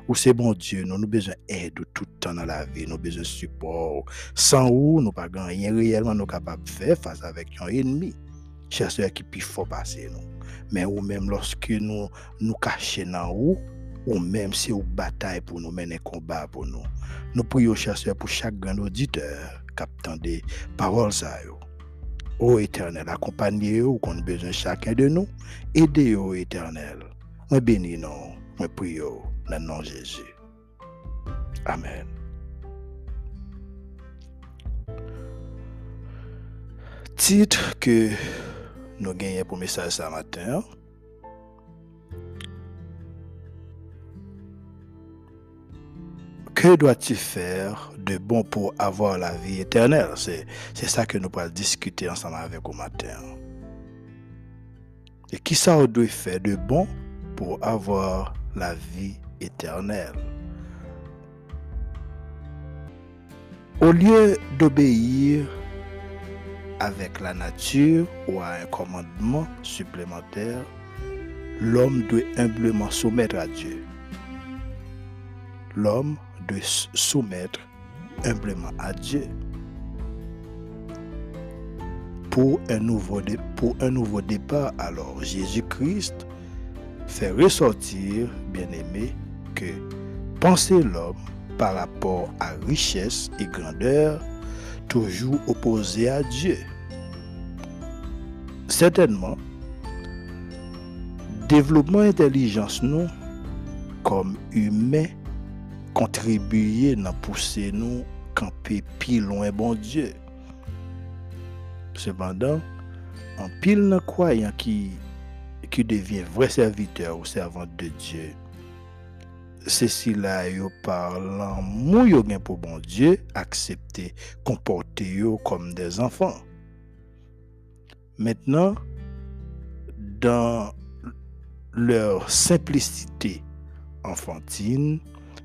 Ou 0.07 0.15
c'est 0.15 0.33
bon 0.33 0.53
Dieu, 0.53 0.83
nous 0.83 0.95
avons 0.95 1.07
besoin 1.07 1.35
d'aide 1.47 1.79
tout 1.93 2.05
le 2.05 2.19
temps 2.19 2.33
dans 2.33 2.43
la 2.43 2.65
vie, 2.65 2.85
nous 2.85 2.95
avons 2.95 3.03
besoin 3.03 3.21
de 3.21 3.27
support. 3.27 4.03
Sans 4.35 4.69
où, 4.69 4.99
nous 4.99 5.11
pas 5.11 5.29
rien 5.31 5.73
réellement 5.73 6.15
nous 6.15 6.25
capables 6.25 6.63
de 6.63 6.69
faire 6.69 6.97
face 6.97 7.23
avec 7.23 7.47
un 7.61 7.67
ennemi. 7.67 8.13
Cher 8.69 8.89
qui 9.13 9.23
peut 9.23 9.39
faut 9.39 9.65
passer 9.65 10.09
nous. 10.11 10.27
Mais 10.71 10.85
ou 10.85 11.01
même 11.01 11.29
lorsque 11.29 11.69
nous 11.69 12.09
nous 12.39 12.53
cachons 12.55 13.11
dans 13.11 13.31
où, 13.31 13.57
ou 14.05 14.19
même 14.19 14.53
si 14.53 14.71
une 14.71 14.81
bataille 14.81 15.41
pour 15.41 15.59
nous 15.59 15.71
mener 15.71 15.99
combat 15.99 16.47
pour 16.47 16.65
nous. 16.65 16.83
Nous 17.35 17.43
prions, 17.43 17.75
cher 17.75 17.95
pour 18.17 18.29
chaque 18.29 18.59
grand 18.59 18.77
auditeur 18.79 19.63
captant 19.75 20.17
des 20.17 20.41
paroles 20.77 21.11
eux. 21.45 21.53
Ô 22.39 22.57
Éternel, 22.59 23.07
accompagnez-vous 23.07 23.99
qu'on 23.99 24.17
a 24.17 24.21
besoin 24.21 24.51
chacun 24.51 24.93
de 24.93 25.07
nous. 25.07 25.27
Aidez 25.75 26.15
ô 26.15 26.33
Éternel. 26.33 26.97
Moi 27.51 27.59
bénis 27.59 27.97
nous, 27.97 28.35
moi 28.57 28.67
prie 28.75 28.97
dans 28.97 29.21
le 29.49 29.59
nom 29.59 29.79
de 29.79 29.85
Jésus. 29.85 30.35
Amen. 31.65 32.07
Titre 37.15 37.77
que 37.79 38.09
nous 38.99 39.13
gagnons 39.13 39.45
pour 39.45 39.57
message 39.57 39.91
ce 39.91 40.09
matin. 40.09 40.63
Que 46.61 46.75
dois-tu 46.75 47.15
faire 47.15 47.91
de 47.97 48.19
bon 48.19 48.43
pour 48.43 48.75
avoir 48.77 49.17
la 49.17 49.31
vie 49.31 49.61
éternelle? 49.61 50.09
C'est 50.15 50.45
ça 50.75 51.07
que 51.07 51.17
nous 51.17 51.27
allons 51.35 51.49
discuter 51.49 52.07
ensemble 52.07 52.35
avec 52.35 52.59
vous 52.63 52.73
matin. 52.73 53.17
Et 55.31 55.39
qui 55.39 55.55
ça 55.55 55.87
doit 55.87 56.05
faire 56.05 56.39
de 56.39 56.55
bon 56.55 56.87
pour 57.35 57.57
avoir 57.63 58.35
la 58.55 58.75
vie 58.75 59.15
éternelle? 59.39 60.13
Au 63.81 63.91
lieu 63.91 64.37
d'obéir 64.59 65.47
avec 66.79 67.19
la 67.21 67.33
nature 67.33 68.05
ou 68.27 68.39
à 68.39 68.57
un 68.61 68.65
commandement 68.67 69.47
supplémentaire, 69.63 70.63
l'homme 71.59 72.03
doit 72.03 72.21
humblement 72.37 72.91
soumettre 72.91 73.37
à 73.37 73.47
Dieu. 73.47 73.83
L'homme 75.75 76.17
de 76.47 76.55
soumettre 76.93 77.59
humblement 78.25 78.71
à 78.79 78.93
Dieu 78.93 79.23
pour 82.31 82.59
un 82.69 82.79
nouveau, 82.79 83.21
pour 83.55 83.75
un 83.81 83.91
nouveau 83.91 84.21
départ. 84.21 84.71
Alors 84.79 85.21
Jésus-Christ 85.21 86.25
fait 87.07 87.31
ressortir, 87.31 88.27
bien 88.53 88.67
aimé, 88.71 89.13
que 89.53 89.65
penser 90.39 90.81
l'homme 90.81 91.15
par 91.57 91.75
rapport 91.75 92.33
à 92.39 92.53
richesse 92.65 93.29
et 93.39 93.45
grandeur, 93.45 94.21
toujours 94.87 95.39
opposé 95.47 96.09
à 96.09 96.23
Dieu. 96.23 96.57
Certainement, 98.67 99.37
développement 101.49 101.99
intelligence 101.99 102.81
nous, 102.81 103.07
comme 104.03 104.37
humains, 104.53 105.07
contribuer 105.93 106.95
à 107.05 107.13
pousser 107.13 107.71
nous 107.71 108.03
camper 108.35 108.83
plus 108.99 109.19
loin 109.19 109.51
bon 109.51 109.75
Dieu. 109.75 110.13
Cependant, 111.93 112.59
en 113.37 113.49
pile 113.61 113.89
de 113.89 113.99
croyant 113.99 114.51
qui, 114.57 114.91
qui 115.69 115.83
devient 115.83 116.23
vrai 116.33 116.49
serviteur 116.49 117.19
ou 117.19 117.25
servante 117.25 117.75
de 117.77 117.89
Dieu, 117.89 118.33
ceci 119.67 120.13
là 120.13 120.49
yo 120.49 120.71
parlant 120.81 121.61
mou 121.61 122.07
yo 122.09 122.23
gen 122.25 122.39
pour 122.39 122.57
bon 122.57 122.79
Dieu 122.79 123.19
accepter 123.35 124.13
comporter 124.43 125.05
yo 125.05 125.37
comme 125.45 125.73
des 125.73 125.99
enfants 125.99 126.41
maintenant 128.17 128.73
dans 130.19 130.73
leur 131.73 132.29
simplicité 132.29 133.43
enfantine 134.03 134.99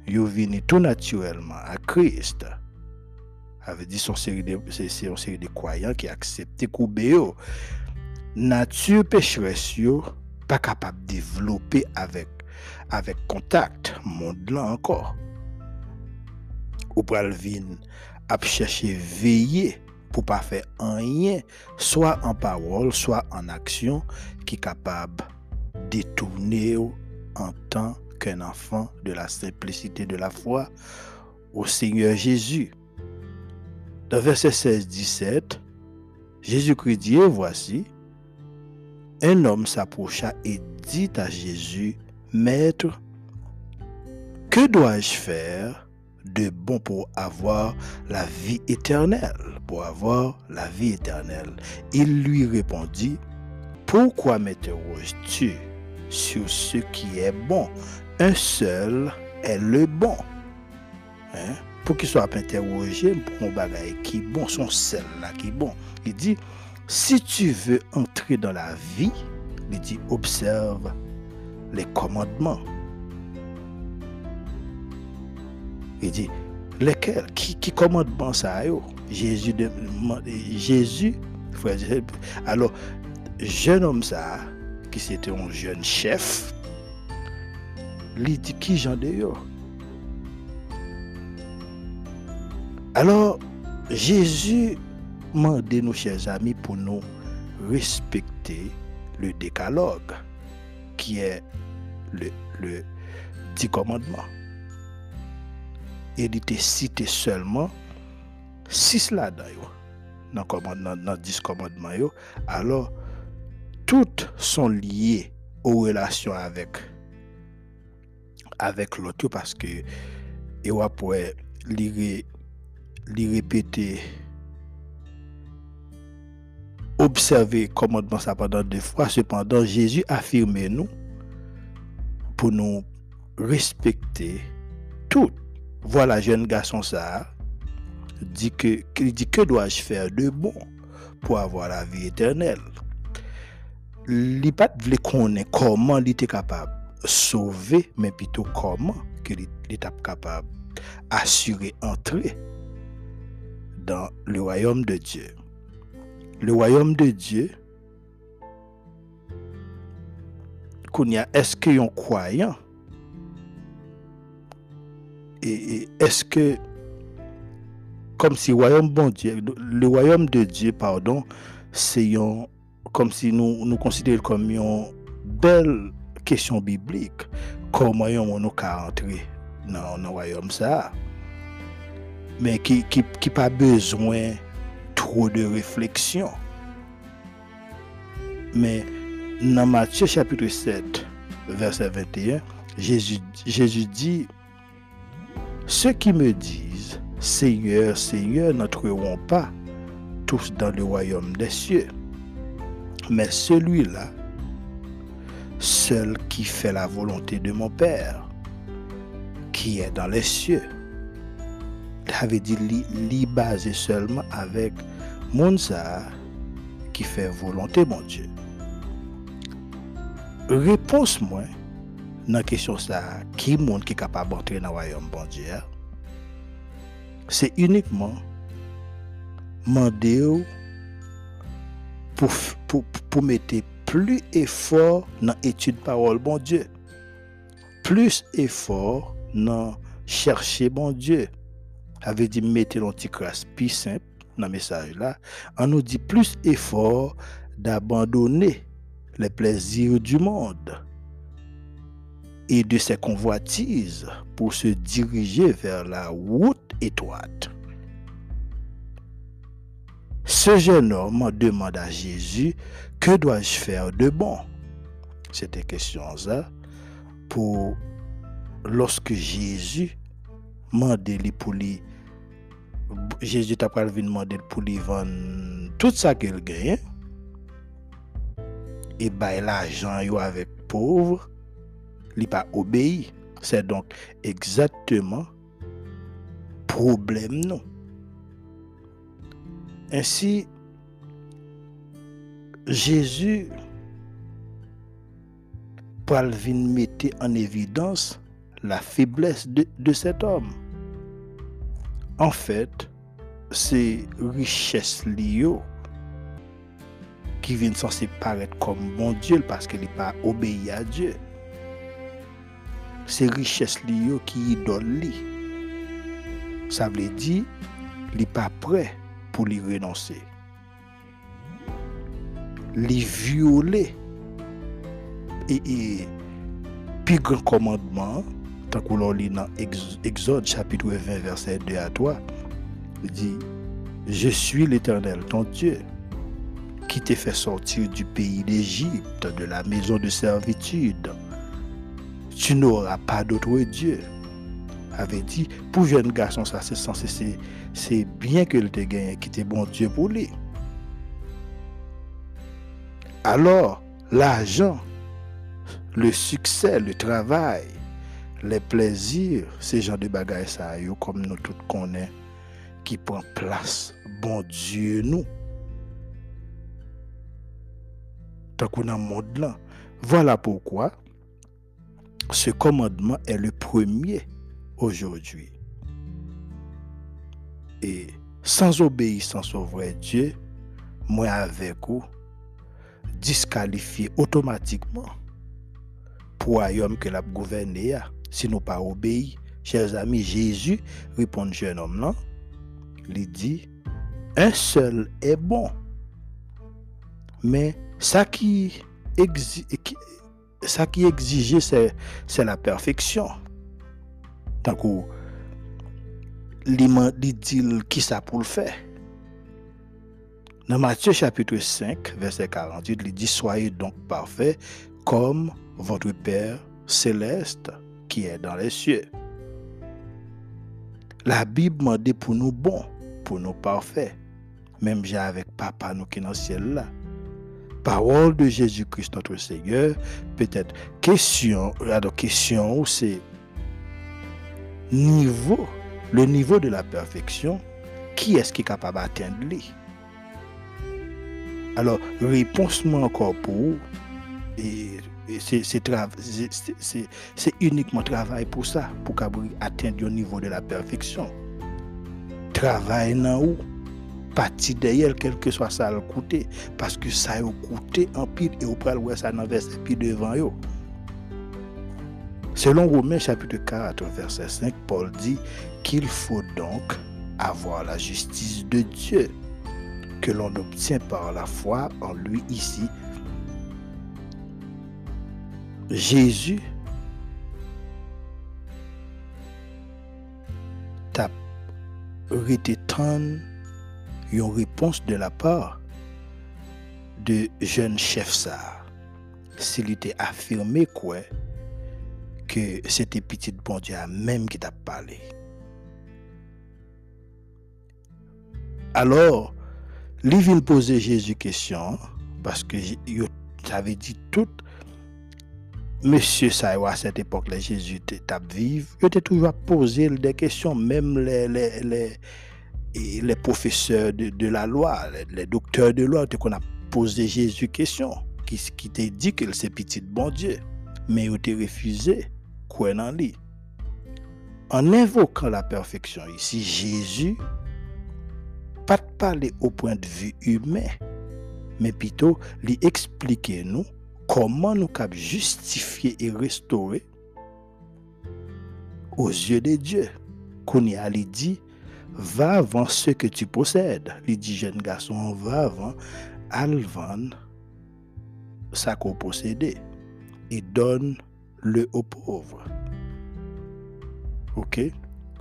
yo 0.06 0.24
vini 0.24 0.62
tout 0.62 0.78
naturellement 0.78 1.54
à 1.64 1.76
Christ. 1.86 2.46
Avait 3.62 3.86
dit 3.86 3.98
son 3.98 4.14
de 4.14 4.60
c'est 4.70 5.06
une 5.06 5.16
série 5.16 5.38
de 5.38 5.48
croyants 5.48 5.94
qui 5.94 6.08
couper 6.68 7.10
yo. 7.10 7.34
Nature 8.36 9.04
pécheresse 9.04 9.80
pas 10.46 10.58
capable 10.58 11.00
de 11.06 11.14
développer 11.14 11.84
avec 11.94 12.28
avec 12.90 13.16
contact 13.26 13.94
monde 14.04 14.50
là 14.50 14.62
encore. 14.64 15.16
Ou 16.94 17.02
vin 17.02 17.76
ap 18.28 18.44
chercher 18.44 18.94
veiller 18.94 19.80
pour 20.12 20.24
pas 20.24 20.40
faire 20.40 20.64
rien 20.78 21.40
soit 21.76 22.18
en 22.24 22.34
parole 22.34 22.92
soit 22.92 23.24
en 23.30 23.48
action 23.48 24.02
qui 24.46 24.54
est 24.54 24.58
capable 24.58 25.24
de 25.74 25.98
détourner 25.98 26.76
en 26.76 27.52
tant 27.68 27.96
qu'un 28.16 28.40
enfant 28.40 28.90
de 29.04 29.12
la 29.12 29.28
simplicité 29.28 30.06
de 30.06 30.16
la 30.16 30.30
foi 30.30 30.68
au 31.52 31.66
Seigneur 31.66 32.16
Jésus. 32.16 32.72
Dans 34.10 34.20
verset 34.20 34.50
16-17, 34.50 35.58
Jésus-Christ 36.42 36.96
dit, 36.98 37.16
voici, 37.16 37.84
un 39.22 39.44
homme 39.44 39.66
s'approcha 39.66 40.34
et 40.44 40.60
dit 40.86 41.10
à 41.16 41.28
Jésus, 41.28 41.96
Maître, 42.32 43.00
que 44.50 44.66
dois-je 44.66 45.14
faire 45.14 45.88
de 46.24 46.50
bon 46.50 46.78
pour 46.78 47.08
avoir 47.16 47.74
la 48.08 48.24
vie 48.24 48.60
éternelle 48.68 49.60
Pour 49.66 49.84
avoir 49.84 50.38
la 50.48 50.68
vie 50.68 50.92
éternelle. 50.94 51.56
Il 51.92 52.22
lui 52.22 52.46
répondit, 52.46 53.16
Pourquoi 53.86 54.38
m'interroges-tu 54.38 55.52
sur 56.08 56.48
ce 56.48 56.78
qui 56.78 57.18
est 57.18 57.34
bon? 57.48 57.68
Un 58.18 58.34
seul 58.34 59.12
est 59.42 59.58
le 59.58 59.86
bon. 59.86 60.16
Hein? 61.34 61.54
Pour 61.84 61.96
qu'il 61.96 62.08
soit 62.08 62.34
interrogé, 62.34 63.12
pour 63.14 63.48
un 63.48 63.52
bagage 63.52 63.94
qui 64.02 64.18
est 64.18 64.20
bon, 64.20 64.48
son 64.48 64.68
seul 64.68 65.04
là 65.20 65.30
qui 65.38 65.48
est 65.48 65.52
bon. 65.52 65.72
Il 66.04 66.14
dit, 66.14 66.36
si 66.88 67.20
tu 67.20 67.50
veux 67.50 67.80
entrer 67.92 68.36
dans 68.36 68.52
la 68.52 68.74
vie, 68.96 69.12
il 69.70 69.80
dit, 69.80 69.98
observe 70.08 70.92
les 71.72 71.84
commandements. 71.86 72.60
Il 76.02 76.10
dit, 76.10 76.30
lesquels? 76.80 77.26
Qui, 77.34 77.54
qui 77.56 77.72
commandement 77.72 78.32
ça 78.32 78.62
Jésus, 79.10 79.52
de, 79.52 79.70
Jésus, 80.56 81.14
alors, 82.46 82.72
jeune 83.38 83.84
homme 83.84 84.02
ça, 84.02 84.40
qui 84.90 85.00
c'était 85.00 85.30
un 85.30 85.50
jeune 85.50 85.82
chef, 85.82 86.52
Alors, 92.94 93.38
Jésus 93.90 94.78
m'a 95.34 95.60
dit, 95.60 95.82
nos 95.82 95.92
chers 95.92 96.26
amis, 96.28 96.54
pour 96.54 96.76
nous 96.76 97.00
respecter 97.68 98.70
le 99.20 99.32
décalogue, 99.34 100.12
qui 100.96 101.18
est 101.18 101.42
le, 102.12 102.30
le 102.60 102.84
dix 103.54 103.68
commandements. 103.68 104.24
Il 106.16 106.34
était 106.34 106.56
cité 106.56 107.04
seulement 107.04 107.70
six 108.68 109.10
là-dedans, 109.10 109.44
dans, 110.32 110.96
dans, 110.96 111.16
dix 111.20 111.40
commandements. 111.40 112.10
Alors, 112.46 112.90
toutes 113.84 114.32
sont 114.36 114.68
liées 114.68 115.32
aux 115.64 115.80
relations 115.80 116.32
avec, 116.32 116.78
avec 118.58 118.98
l'autre 118.98 119.28
parce 119.28 119.54
que 119.54 119.66
et 120.64 120.72
on 120.72 120.88
pourrait 120.88 121.34
les, 121.68 122.24
répéter 123.16 124.00
observer 126.98 127.68
commandement 127.68 128.18
ça 128.18 128.34
pendant 128.34 128.62
deux 128.62 128.80
fois 128.80 129.08
cependant 129.08 129.64
Jésus 129.64 130.04
affirme 130.08 130.66
nous 130.68 130.88
pour 132.36 132.52
nous 132.52 132.84
respecter 133.38 134.40
tout. 135.08 135.30
Voilà, 135.82 136.20
jeune 136.20 136.46
garçon 136.46 136.82
ça 136.82 137.26
dit 138.20 138.50
que, 138.50 138.82
dit 139.00 139.26
que 139.26 139.42
dois-je 139.42 139.82
faire 139.82 140.10
de 140.10 140.30
bon 140.30 140.54
pour 141.20 141.38
avoir 141.38 141.68
la 141.68 141.84
vie 141.84 142.08
éternelle? 142.08 142.60
Il 144.08 144.52
pas 144.52 144.70
voulait 144.82 144.96
connaître 144.96 145.50
comment 145.50 145.98
il 145.98 146.08
était 146.08 146.26
capable 146.26 146.72
sauver, 147.04 147.90
mais 147.96 148.10
plutôt 148.10 148.46
comment 148.54 148.96
il 149.28 149.48
était 149.70 149.88
capable 150.02 150.48
d'assurer 151.10 151.74
entrer 151.82 152.36
dans 153.78 154.08
le 154.24 154.42
royaume 154.42 154.84
de 154.84 154.96
Dieu. 154.96 155.28
Le 156.40 156.52
royaume 156.52 156.94
de 156.94 157.10
Dieu, 157.10 157.50
est-ce 161.34 161.56
a 161.56 161.82
un 161.82 161.88
croyant 161.88 162.56
et, 165.42 165.88
est-ce 166.00 166.24
que 166.24 166.56
comme 168.16 168.34
si 168.34 168.52
royaume 168.52 168.88
bon 168.88 169.10
Dieu, 169.10 169.40
le 169.58 169.86
royaume 169.86 170.26
de 170.26 170.44
Dieu, 170.44 170.72
pardon, 170.72 171.22
c'est 171.70 172.10
comme 172.92 173.12
si 173.12 173.30
nous 173.30 173.66
nous 173.66 173.76
considérons 173.76 174.22
comme 174.22 174.50
une 174.50 174.86
belle 175.24 175.92
question 176.26 176.60
biblique. 176.60 177.22
Comment 177.72 178.04
on 178.04 178.38
nous 178.38 178.48
entrer 178.48 179.26
dans 179.66 179.96
le 179.96 180.08
royaume 180.08 180.50
ça? 180.50 180.92
Mais 182.40 182.58
qui 182.58 182.84
qui 182.90 183.02
qui 183.20 183.30
pas 183.30 183.48
besoin 183.48 184.32
trop 184.94 185.30
de 185.30 185.44
réflexion. 185.44 186.28
Mais 188.54 188.84
dans 189.40 189.66
Matthieu 189.66 190.06
chapitre 190.06 190.48
7, 190.48 191.06
verset 191.48 191.88
21, 191.90 192.40
Jésus, 192.78 193.18
Jésus 193.46 193.86
dit, 193.86 194.26
ceux 195.66 195.92
qui 195.92 196.12
me 196.12 196.32
disent, 196.32 197.00
Seigneur, 197.20 197.96
Seigneur, 197.96 198.54
n'entreront 198.54 199.18
pas 199.28 199.50
tous 200.26 200.52
dans 200.54 200.70
le 200.70 200.82
royaume 200.82 201.36
des 201.36 201.50
cieux, 201.50 201.88
mais 203.10 203.30
celui-là, 203.30 204.10
seul 205.58 206.16
qui 206.28 206.44
fait 206.44 206.72
la 206.72 206.86
volonté 206.86 207.38
de 207.38 207.52
mon 207.52 207.70
Père, 207.70 208.28
qui 209.52 209.80
est 209.80 209.90
dans 209.90 210.06
les 210.06 210.22
cieux. 210.22 210.62
avait 212.20 212.40
dit, 212.40 212.56
li, 212.56 213.26
basé 213.26 213.72
seulement 213.72 214.22
avec 214.30 214.72
Monza, 215.32 216.02
qui 216.92 217.04
fait 217.04 217.28
volonté, 217.28 217.84
mon 217.84 218.00
Dieu. 218.02 218.28
Réponse 220.48 221.20
moi 221.20 221.42
dans 222.28 222.38
la 222.38 222.42
question 222.42 222.76
ça, 222.76 223.02
qui 223.36 223.56
monde 223.56 223.84
qui 223.84 223.92
est 223.92 223.96
capable 223.96 224.30
d'entrer 224.30 224.58
dans 224.60 224.68
le 224.68 224.72
royaume 224.74 225.08
bon 225.12 225.24
Dieu, 225.30 225.44
c'est 227.28 227.52
uniquement 227.56 228.14
demander 229.66 230.44
pour, 232.16 232.30
pour, 232.66 232.84
pour 232.84 233.22
mettre 233.22 233.56
plus 233.86 234.20
effort 234.32 235.06
dans 235.22 235.34
l'étude 235.42 235.76
parole 235.76 236.18
bon 236.18 236.38
Dieu. 236.38 236.66
Plus 237.82 238.24
effort 238.34 239.16
dans 239.34 239.76
chercher 240.04 240.68
bon 240.68 240.92
Dieu. 240.92 241.28
Avait 242.02 242.28
dit 242.28 242.42
mettre 242.42 242.78
l'anti 242.78 243.08
plus 243.54 243.68
simple 243.68 244.04
dans 244.36 244.46
le 244.46 244.52
message 244.52 244.94
là. 244.96 245.16
On 245.58 245.68
nous 245.68 245.82
dit 245.82 245.98
plus 245.98 246.34
effort 246.44 247.16
d'abandonner 247.56 248.64
les 249.18 249.30
plaisirs 249.30 249.98
du 249.98 250.18
monde 250.18 250.82
et 252.48 252.62
de 252.62 252.78
ses 252.78 252.96
convoitises 252.96 254.06
pour 254.36 254.52
se 254.52 254.68
diriger 254.68 255.52
vers 255.52 255.84
la 255.84 256.08
route 256.08 256.72
étroite. 256.80 257.50
Ce 260.28 260.58
jeune 260.58 260.92
homme 260.92 261.30
demande 261.32 261.76
à 261.76 261.88
Jésus, 261.88 262.56
que 262.98 263.16
dois-je 263.16 263.58
faire 263.58 263.92
de 263.92 264.10
bon? 264.10 264.38
C'était 265.30 265.62
question 265.62 266.16
ça 266.16 266.50
pour 267.28 267.76
lorsque 268.64 269.12
Jésus 269.12 269.96
m'a 270.72 270.96
dit 270.96 271.18
pour 271.30 271.52
lui 271.52 271.80
Jésus 273.22 273.56
t'a 273.56 273.68
pas 273.68 273.84
demander 273.84 274.38
pour 274.48 274.62
lui 274.62 274.78
vendre 274.78 275.70
tout 275.78 275.92
ça 275.92 276.14
qu'il 276.14 276.42
gagne 276.42 276.78
et 278.98 279.10
bail 279.10 279.42
l'argent 279.42 279.90
avec 280.18 280.48
pauvre, 280.66 281.28
il 282.16 282.26
pas 282.26 282.46
obéi. 282.52 283.12
C'est 283.42 283.66
donc 283.66 283.92
exactement 284.24 285.26
problème 286.66 287.44
non? 287.44 287.60
Ainsi, 289.92 290.48
Jésus 292.66 293.48
Palvin 296.06 296.72
mettait 296.72 297.12
en 297.20 297.34
évidence 297.34 298.20
la 298.64 298.78
faiblesse 298.78 299.46
de, 299.48 299.92
cet 299.92 300.24
homme. 300.24 300.50
En 302.18 302.32
fait, 302.32 302.90
c'est 303.52 304.04
richesse 304.18 305.06
liées 305.06 305.58
qui 307.42 307.54
viennent 307.54 307.76
censé 307.76 308.08
paraître 308.20 308.58
comme 308.58 308.96
bon 308.96 309.12
Dieu 309.12 309.40
parce 309.46 309.68
qu'il 309.68 309.80
n'est 309.80 309.96
pas 309.96 310.14
obéi 310.24 310.70
à 310.70 310.82
Dieu. 310.82 311.14
C'est 313.06 313.32
richesse 313.32 313.82
liées 313.84 314.18
qui 314.26 314.52
idole. 314.52 315.02
Ça 316.70 316.88
veut 316.88 317.08
dire 317.10 317.44
il 318.12 318.18
n'est 318.18 318.26
pas 318.26 318.50
prêt 318.60 318.92
pour 319.36 319.44
lui 319.44 319.60
renoncer. 319.60 320.22
Les 322.74 323.00
violer 323.00 323.94
et, 325.50 325.60
et 325.66 326.08
grand 327.20 327.44
commandement, 327.44 328.24
tant 328.70 328.80
que 328.80 329.28
dans 329.28 329.46
Exode 330.04 330.46
chapitre 330.46 330.86
20 330.88 331.18
verset 331.18 331.58
2 331.66 331.76
à 331.76 331.90
3, 331.90 332.18
il 333.04 333.10
dit, 333.10 333.38
je 334.08 334.30
suis 334.30 334.66
l'Éternel, 334.66 335.20
ton 335.28 335.42
Dieu, 335.44 335.80
qui 336.88 337.02
t'ai 337.02 337.14
fait 337.14 337.34
sortir 337.34 337.90
du 337.90 338.06
pays 338.06 338.42
d'Égypte, 338.42 339.26
de 339.36 339.44
la 339.44 339.62
maison 339.64 339.98
de 339.98 340.08
servitude. 340.08 341.10
Tu 342.34 342.54
n'auras 342.54 342.96
pas 342.96 343.22
d'autre 343.22 343.58
Dieu. 343.70 344.00
Avait 344.98 345.22
dit, 345.22 345.48
pour 345.72 345.84
jeune 345.84 346.10
garçon, 346.10 346.44
ça 346.44 346.60
c'est 346.62 346.74
censé, 346.74 347.36
c'est 347.74 348.04
bien 348.18 348.44
que 348.44 348.56
le 348.56 348.68
gagné, 348.68 349.16
qui 349.20 349.28
était 349.28 349.44
bon 349.44 349.64
Dieu 349.66 349.88
pour 349.88 350.08
lui. 350.08 350.30
Alors, 353.24 353.82
l'argent, 354.10 354.80
le 355.94 356.12
succès, 356.12 356.80
le 356.80 356.94
travail, 356.94 357.64
les 358.42 358.60
plaisirs, 358.60 359.46
ces 359.60 359.82
gens 359.82 359.96
de 359.96 360.08
bagages 360.08 360.48
ça, 360.48 360.72
comme 361.00 361.26
nous 361.26 361.36
tous 361.36 361.54
connaissons, 361.68 362.12
qui 362.84 362.96
prend 362.96 363.22
place, 363.34 363.92
bon 364.22 364.42
Dieu 364.48 365.02
nous. 365.02 365.24
Tant 368.56 368.68
qu'on 368.68 368.88
a 368.88 368.96
monde 368.96 369.36
là. 369.38 369.58
Voilà 370.02 370.38
pourquoi 370.38 370.92
ce 372.30 372.50
commandement 372.50 373.18
est 373.26 373.36
le 373.36 373.50
premier 373.50 374.22
aujourd'hui. 374.78 375.50
Et 377.82 378.06
sans 378.42 378.80
obéissance 378.80 379.54
au 379.54 379.64
vrai 379.64 379.96
Dieu, 380.00 380.34
moi 381.08 381.28
avec 381.30 381.76
vous, 381.86 382.04
disqualifié 383.20 384.10
automatiquement 384.16 385.06
pour 386.38 386.54
royaume 386.54 386.96
que 386.96 387.08
la 387.08 387.22
gouverné 387.22 387.98
si 388.30 388.48
nous 388.48 388.60
pas 388.60 388.80
obéi. 388.80 389.36
Chers 389.62 389.96
amis, 389.96 390.22
Jésus 390.22 390.78
répond 391.16 391.50
jeune 391.52 391.80
homme 391.80 392.00
là, 392.00 392.14
il 393.08 393.30
dit, 393.30 393.68
un 394.36 394.52
seul 394.52 395.10
est 395.20 395.36
bon. 395.36 395.68
Mais 397.42 397.74
ça 397.98 398.24
qui, 398.24 398.80
ça 400.62 400.86
qui 400.86 401.04
exige, 401.04 401.58
c'est 401.58 402.44
la 402.44 402.56
perfection. 402.56 403.28
Donc, 404.66 405.06
il 406.66 406.76
dit 407.38 407.62
qui 407.88 408.00
ça 408.00 408.20
pour 408.20 408.38
le 408.40 408.44
faire. 408.44 408.74
Dans 410.68 410.80
Matthieu 410.80 411.12
chapitre 411.12 411.56
5, 411.56 412.18
verset 412.18 412.48
48, 412.48 413.00
il 413.04 413.14
dit, 413.14 413.26
soyez 413.28 413.70
donc 413.70 413.94
parfaits 414.08 414.58
comme 415.04 415.52
votre 415.78 416.10
Père 416.10 416.58
céleste 416.86 417.70
qui 418.08 418.26
est 418.26 418.38
dans 418.38 418.56
les 418.56 418.70
cieux. 418.70 419.04
La 421.24 421.44
Bible 421.44 421.84
m'a 421.84 421.98
dit 421.98 422.12
pour 422.12 422.34
nous 422.34 422.50
bon, 422.50 422.84
pour 423.24 423.38
nous 423.38 423.52
parfaits. 423.52 424.16
Même 424.80 425.04
j'ai 425.04 425.16
avec 425.16 425.46
papa 425.56 425.94
nous 425.94 426.06
qui 426.06 426.18
est 426.18 426.22
dans 426.22 426.28
le 426.28 426.34
ciel 426.34 426.74
là. 426.74 426.86
Parole 427.84 428.34
de 428.34 428.48
Jésus-Christ 428.48 429.14
notre 429.14 429.36
Seigneur, 429.36 429.94
peut-être 430.36 430.74
question, 431.00 431.72
la 431.80 432.00
question 432.00 432.84
c'est 432.84 433.20
niveau, 434.92 435.66
le 436.12 436.24
niveau 436.24 436.60
de 436.60 436.68
la 436.68 436.82
perfection, 436.82 437.60
qui 438.14 438.36
est-ce 438.36 438.52
qui 438.52 438.62
est 438.62 438.64
capable 438.64 438.98
d'atteindre 438.98 439.36
lui? 439.40 439.72
Alors, 441.76 441.98
réponse 442.20 442.84
moi 442.84 443.02
encore 443.02 443.34
pour 443.42 443.74
et 444.58 444.98
c'est 445.38 445.88
uniquement 447.60 448.02
travail 448.02 448.46
pour 448.46 448.64
ça, 448.64 448.90
pour 449.04 449.14
atteindre 449.60 449.96
le 450.00 450.10
niveau 450.10 450.40
de 450.40 450.48
la 450.48 450.62
perfection. 450.62 451.30
Travail 452.52 453.14
dans 453.14 453.40
où 453.40 453.56
Parti 454.34 454.74
derrière, 454.74 455.14
quel 455.14 455.34
que 455.38 455.50
soit 455.50 455.70
ça 455.70 455.90
le 455.90 456.00
coûter, 456.00 456.46
parce 456.76 456.98
que 456.98 457.08
ça 457.08 457.32
a 457.32 457.42
coûté 457.42 458.06
en 458.14 458.26
pile 458.26 458.52
et 458.60 458.66
au 458.66 458.74
pral 458.74 458.98
ça 459.16 459.32
dans 459.32 459.46
puis 459.82 459.96
devant 459.96 460.34
yo. 460.34 460.52
Selon 462.56 462.88
Romains 462.88 463.18
chapitre 463.18 463.58
4 463.58 464.02
verset 464.16 464.48
5, 464.48 464.74
Paul 464.86 465.12
dit 465.12 465.36
qu'il 465.82 466.08
faut 466.08 466.40
donc 466.56 466.96
avoir 467.38 467.84
la 467.84 467.98
justice 467.98 468.64
de 468.64 468.80
Dieu 468.80 469.28
que 470.22 470.32
l'on 470.32 470.56
obtient 470.56 470.98
par 470.98 471.32
la 471.32 471.44
foi 471.44 471.90
en 472.00 472.14
lui 472.14 472.42
ici 472.48 472.88
Jésus 475.90 476.62
t'a 481.12 481.28
été 482.48 482.76
une 482.90 483.42
réponse 484.42 485.04
de 485.04 485.14
la 485.14 485.28
part 485.28 485.78
de 487.18 487.50
jeune 487.60 487.98
chef. 487.98 488.48
S'il 489.58 489.90
était 489.90 490.14
affirmé 490.18 490.86
quoi 490.86 491.18
que 492.46 492.80
c'était 492.88 493.20
petit 493.20 493.52
bon 493.52 493.78
Dieu 493.78 493.96
même 494.08 494.48
qui 494.48 494.58
t'a 494.58 494.70
parlé. 494.70 495.18
Alors, 498.94 499.54
il 500.24 500.36
vient 500.38 500.58
poser 500.60 500.98
Jésus 500.98 501.34
question 501.34 501.98
parce 502.42 502.64
que 502.64 502.76
avait 503.72 503.94
dit 503.94 504.16
tout. 504.30 504.48
Monsieur 506.04 506.50
Saïwa, 506.50 506.90
à 506.90 506.96
cette 506.96 507.18
époque, 507.18 507.48
là, 507.48 507.58
Jésus 507.58 507.96
était 507.96 508.20
vivre, 508.52 508.86
il 509.00 509.06
était 509.06 509.20
toujours 509.20 509.48
à 509.48 509.52
poser 509.52 510.08
des 510.08 510.34
questions, 510.34 510.74
même 510.74 511.18
les, 511.18 511.48
les, 511.48 512.16
les, 512.94 513.36
professeurs 513.36 514.12
de, 514.12 514.46
la 514.46 514.66
loi, 514.66 514.98
les, 515.30 515.46
docteurs 515.46 515.94
de 515.94 516.04
loi, 516.04 516.26
qu'on 516.26 516.52
a 516.52 516.60
posé 516.90 517.26
Jésus 517.26 517.68
question, 517.68 518.10
qui, 518.46 518.56
qui 518.76 518.90
t'a 518.90 519.06
dit 519.06 519.32
que 519.32 519.50
c'est 519.52 519.70
petit 519.70 520.00
bon 520.00 520.30
Dieu, 520.30 520.58
mais 521.08 521.24
il 521.24 521.34
était 521.34 521.54
refusé, 521.54 522.26
en 524.70 524.92
invoquant 524.92 525.48
la 525.48 525.62
perfection 525.62 526.22
ici, 526.36 526.62
Jésus, 526.62 527.36
pas 528.86 528.96
de 528.96 529.10
parler 529.18 529.52
au 529.60 529.70
point 529.70 529.96
de 529.96 530.06
vue 530.06 530.34
humain, 530.42 530.88
mais 531.80 531.92
plutôt 531.92 532.38
lui 532.62 532.78
expliquer 532.82 533.64
nous 533.64 533.84
comment 534.28 534.74
nous 534.74 534.88
pouvons 534.88 535.12
justifier 535.12 536.16
et 536.20 536.30
restaurer 536.30 537.04
aux 539.16 539.30
yeux 539.30 539.60
de 539.60 539.76
Dieu. 539.76 540.08
Qu'on 540.64 540.82
dit, 540.82 541.60
va 542.12 542.54
avant 542.54 542.86
ce 542.86 543.12
que 543.12 543.28
tu 543.28 543.46
possèdes. 543.46 544.12
Il 544.26 544.36
dit, 544.38 544.56
jeune 544.56 544.78
garçon, 544.78 545.32
va 545.34 545.62
avant, 545.66 545.94
alvan 546.50 547.30
ça 548.72 548.96
qu'on 548.96 549.14
possède 549.14 549.62
et 550.50 550.62
donne-le 551.66 551.88
aux 551.92 552.02
pauvres. 552.02 552.62
Ok? 554.56 554.80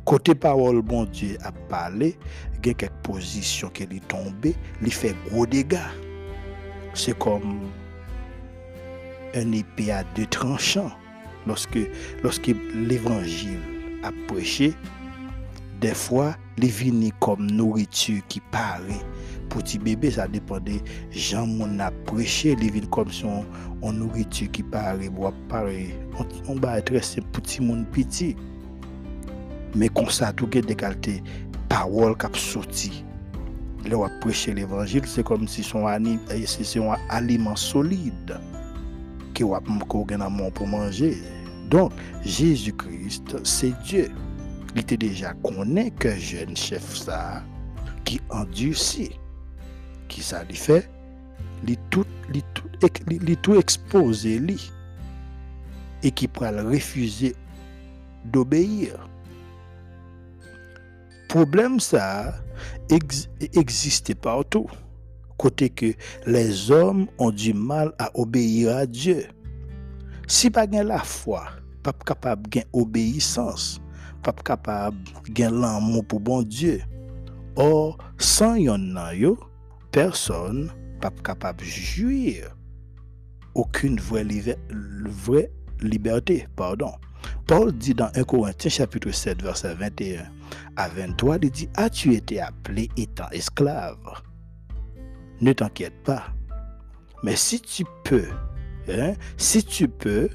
Côté 0.04 0.36
parole, 0.36 0.82
bon 0.82 1.06
Dieu 1.06 1.38
a 1.44 1.52
parlé, 1.52 2.18
il 2.52 2.68
y 2.68 2.70
a 2.70 2.74
quelques 2.74 2.92
positions 3.02 3.70
qui 3.70 3.84
est 3.84 4.08
tombées, 4.08 4.56
il 4.82 4.94
fait 4.94 5.16
gros 5.30 5.48
dégâts. 5.48 5.78
C'est 6.94 7.18
comme 7.18 7.62
un 9.34 9.52
épée 9.52 9.92
à 9.92 10.04
deux 10.16 10.28
tranchants. 10.28 10.92
Lorsque, 11.48 11.80
lorsque 12.24 12.52
l'évangile 12.74 13.60
a 14.04 14.12
prêché, 14.28 14.74
des 15.80 15.94
fois, 15.94 16.36
les 16.58 16.68
vignes 16.68 17.12
comme 17.20 17.50
nourriture 17.50 18.22
qui 18.28 18.40
paraît 18.40 19.06
petit 19.56 19.80
bébé, 19.80 20.12
ça 20.12 20.28
dépendait. 20.28 20.82
Jean 21.12 21.48
mon 21.48 21.80
a 21.80 21.92
prêché, 21.92 22.56
les 22.56 22.70
villes 22.70 22.90
comme 22.90 23.12
son 23.12 23.46
on 23.82 23.94
nourriture 23.94 24.52
qui 24.52 24.64
paraît, 24.64 25.10
bois 25.10 25.34
pareil. 25.48 25.94
On, 26.48 26.56
va 26.56 26.80
être 26.80 26.86
très 26.86 27.22
petit 27.32 27.62
monde 27.62 27.86
petit. 27.92 28.36
Mais 29.76 29.90
comme 29.90 30.10
ça, 30.10 30.34
tout 30.34 30.50
est 30.58 30.62
décalé, 30.62 31.24
parole 31.70 32.18
qui 32.18 32.26
a 32.26 32.30
sorti. 32.34 33.04
Là, 33.86 33.98
on 33.98 34.10
prêcher 34.20 34.54
l'évangile, 34.54 35.04
c'est 35.06 35.24
comme 35.24 35.48
si 35.48 35.64
son 35.64 35.86
c'est 36.46 36.80
un 36.80 36.96
aliment 37.10 37.56
solide 37.56 38.40
que 39.34 39.44
on 39.44 39.54
a 39.54 40.52
pour 40.52 40.68
manger. 40.68 41.18
Donc, 41.70 41.92
Jésus-Christ, 42.24 43.38
c'est 43.44 43.74
Dieu. 43.84 44.10
Il 44.74 44.82
était 44.82 44.98
déjà 44.98 45.34
connu 45.34 45.92
que 45.92 46.16
jeune 46.16 46.56
chef 46.56 46.96
ça 46.96 47.44
qui 48.04 48.20
endurci. 48.30 49.12
Qui 50.08 50.22
ça 50.22 50.44
lui 50.44 50.56
fait? 50.56 50.90
Il 51.68 51.78
tout, 51.90 52.06
tout, 52.54 52.70
tout 53.42 53.56
exposé 53.56 54.40
lui. 54.40 54.72
Et 56.04 56.12
qui 56.12 56.28
pourrait 56.28 56.62
refuser 56.62 57.36
d'obéir. 58.26 59.10
Problème 61.28 61.80
ça 61.80 62.36
existe 63.54 64.14
partout. 64.16 64.68
Côté 65.38 65.70
que 65.70 65.94
les 66.26 66.72
hommes 66.72 67.08
ont 67.18 67.32
du 67.32 67.54
mal 67.54 67.94
à 68.00 68.10
obéir 68.14 68.78
à 68.78 68.86
Dieu. 68.86 69.26
Si 70.28 70.50
pas 70.50 70.66
la 70.66 71.00
foi, 71.00 71.46
pas 71.84 71.94
capable 71.94 72.50
gain 72.50 72.64
obéissance, 72.74 73.82
pas 74.24 74.32
capable 74.32 74.98
gain 75.30 75.52
l'amour 75.52 76.06
pour 76.06 76.20
bon 76.20 76.42
Dieu. 76.42 76.82
Or, 77.58 77.98
sans 78.18 78.56
yon 78.56 78.78
nan 78.78 79.36
personne 79.96 80.74
pas 81.00 81.10
capable 81.24 81.64
jouir 81.64 82.54
aucune 83.54 83.98
vraie, 83.98 84.26
vraie 85.06 85.50
liberté. 85.80 86.50
Pardon. 86.58 86.92
Paul 87.48 87.72
dit 87.72 87.94
dans 87.94 88.12
1 88.14 88.24
Corinthiens 88.26 88.70
chapitre 88.70 89.12
7 89.12 89.42
verset 89.42 89.74
21 89.74 90.26
à 90.76 90.90
23, 90.90 91.38
il 91.44 91.50
dit, 91.50 91.70
as-tu 91.78 92.14
été 92.14 92.42
appelé 92.42 92.90
étant 92.98 93.30
esclave? 93.32 94.22
Ne 95.40 95.54
t'inquiète 95.54 96.04
pas. 96.04 96.26
Mais 97.24 97.38
si 97.38 97.62
tu 97.62 97.86
peux 98.04 98.28
Hein? 98.90 99.14
Si 99.38 99.64
tu 99.64 99.88
peux 99.88 100.28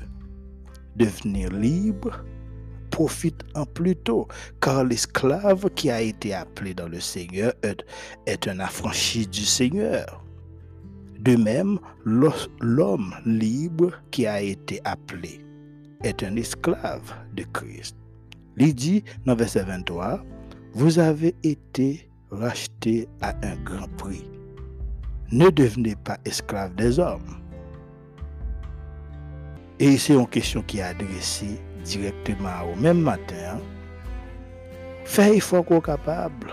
devenir 0.96 1.50
libre, 1.52 2.24
profite 3.00 3.44
en 3.54 3.64
plus 3.64 3.96
tôt, 3.96 4.28
car 4.60 4.84
l'esclave 4.84 5.70
qui 5.70 5.90
a 5.90 6.02
été 6.02 6.34
appelé 6.34 6.74
dans 6.74 6.86
le 6.86 7.00
Seigneur 7.00 7.54
est 8.26 8.46
un 8.46 8.60
affranchi 8.60 9.26
du 9.26 9.40
Seigneur. 9.40 10.22
De 11.18 11.34
même, 11.34 11.78
l'homme 12.04 13.14
libre 13.24 13.92
qui 14.10 14.26
a 14.26 14.42
été 14.42 14.82
appelé 14.84 15.40
est 16.04 16.22
un 16.22 16.36
esclave 16.36 17.14
de 17.32 17.44
Christ. 17.54 17.96
Il 18.58 18.74
dit 18.74 19.02
dans 19.24 19.34
verset 19.34 19.62
23, 19.62 20.22
vous 20.74 20.98
avez 20.98 21.34
été 21.42 22.06
racheté 22.30 23.08
à 23.22 23.34
un 23.42 23.56
grand 23.64 23.88
prix. 23.96 24.30
Ne 25.32 25.48
devenez 25.48 25.96
pas 25.96 26.18
esclave 26.26 26.74
des 26.74 26.98
hommes 26.98 27.40
et 29.78 29.96
c'est 29.96 30.12
une 30.12 30.28
question 30.28 30.60
qui 30.60 30.80
est 30.80 30.82
adressée 30.82 31.58
directement 31.84 32.72
au 32.72 32.80
même 32.80 33.00
matin. 33.00 33.58
Fais 35.04 35.36
effort 35.36 35.64
qu'on 35.64 35.80
capable 35.80 36.52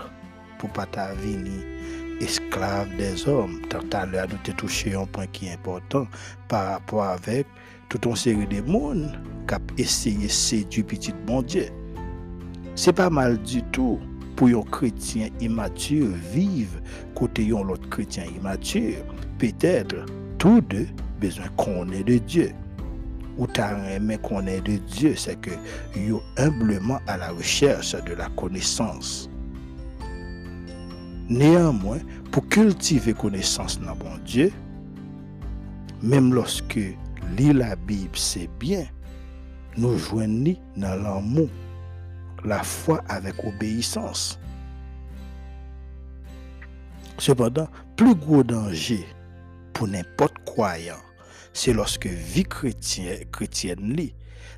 pour 0.58 0.70
pas 0.70 0.86
venir 1.14 1.62
esclave 2.20 2.88
des 2.96 3.28
hommes. 3.28 3.60
Tant 3.68 3.84
à 3.92 4.06
l'heure, 4.06 4.26
nous 4.28 4.34
avons 4.34 4.56
touché 4.56 4.94
un 4.94 5.06
point 5.06 5.26
qui 5.26 5.46
est 5.46 5.52
important 5.52 6.06
par 6.48 6.72
rapport 6.72 7.04
avec 7.04 7.46
toute 7.88 8.04
une 8.04 8.16
série 8.16 8.46
de 8.46 8.60
monde 8.60 9.18
qui 9.46 9.54
a 9.54 9.58
essayé 9.76 10.26
de 10.26 10.30
séduire 10.30 10.86
petit 10.86 11.14
bon 11.26 11.42
Dieu. 11.42 11.66
C'est 12.74 12.92
pas 12.92 13.10
mal 13.10 13.38
du 13.42 13.62
tout 13.64 13.98
pour 14.36 14.48
un 14.48 14.62
chrétien 14.70 15.28
immature 15.40 16.08
vivre 16.32 16.80
côté 17.14 17.50
un 17.50 17.68
autre 17.68 17.88
chrétien 17.88 18.24
immature. 18.24 19.04
Peut-être 19.38 20.06
tous 20.38 20.60
deux 20.60 20.86
besoin 21.20 21.46
qu'on 21.56 21.88
ait 21.90 22.04
de 22.04 22.18
Dieu 22.18 22.52
ou 23.38 23.46
ta 23.46 23.78
aimé 23.88 24.18
qu'on 24.18 24.46
est 24.46 24.60
de 24.60 24.76
Dieu, 24.76 25.14
c'est 25.16 25.40
que 25.40 25.50
yo 25.96 26.22
humblement 26.36 26.98
à 27.06 27.16
la 27.16 27.30
recherche 27.30 27.94
de 28.04 28.14
la 28.14 28.28
connaissance. 28.30 29.30
Néanmoins, 31.28 32.00
pour 32.32 32.48
cultiver 32.48 33.14
connaissance 33.14 33.80
dans 33.80 33.94
bon 33.94 34.18
Dieu, 34.24 34.52
même 36.02 36.34
lorsque 36.34 36.80
lire 37.36 37.54
la 37.54 37.76
Bible 37.76 38.16
c'est 38.16 38.50
bien, 38.58 38.84
nous 39.76 39.96
joignons 39.96 40.56
dans 40.76 40.96
l'amour, 40.96 41.48
la 42.44 42.62
foi 42.62 43.00
avec 43.08 43.34
obéissance. 43.44 44.38
Cependant, 47.18 47.68
plus 47.96 48.14
gros 48.14 48.42
danger 48.42 49.04
pour 49.72 49.88
n'importe 49.88 50.34
croyant 50.44 50.98
c'est 51.52 51.72
lorsque 51.72 52.06
vie 52.06 52.44
chrétienne, 52.44 53.24
chrétienne 53.32 53.92
li, 53.94 54.14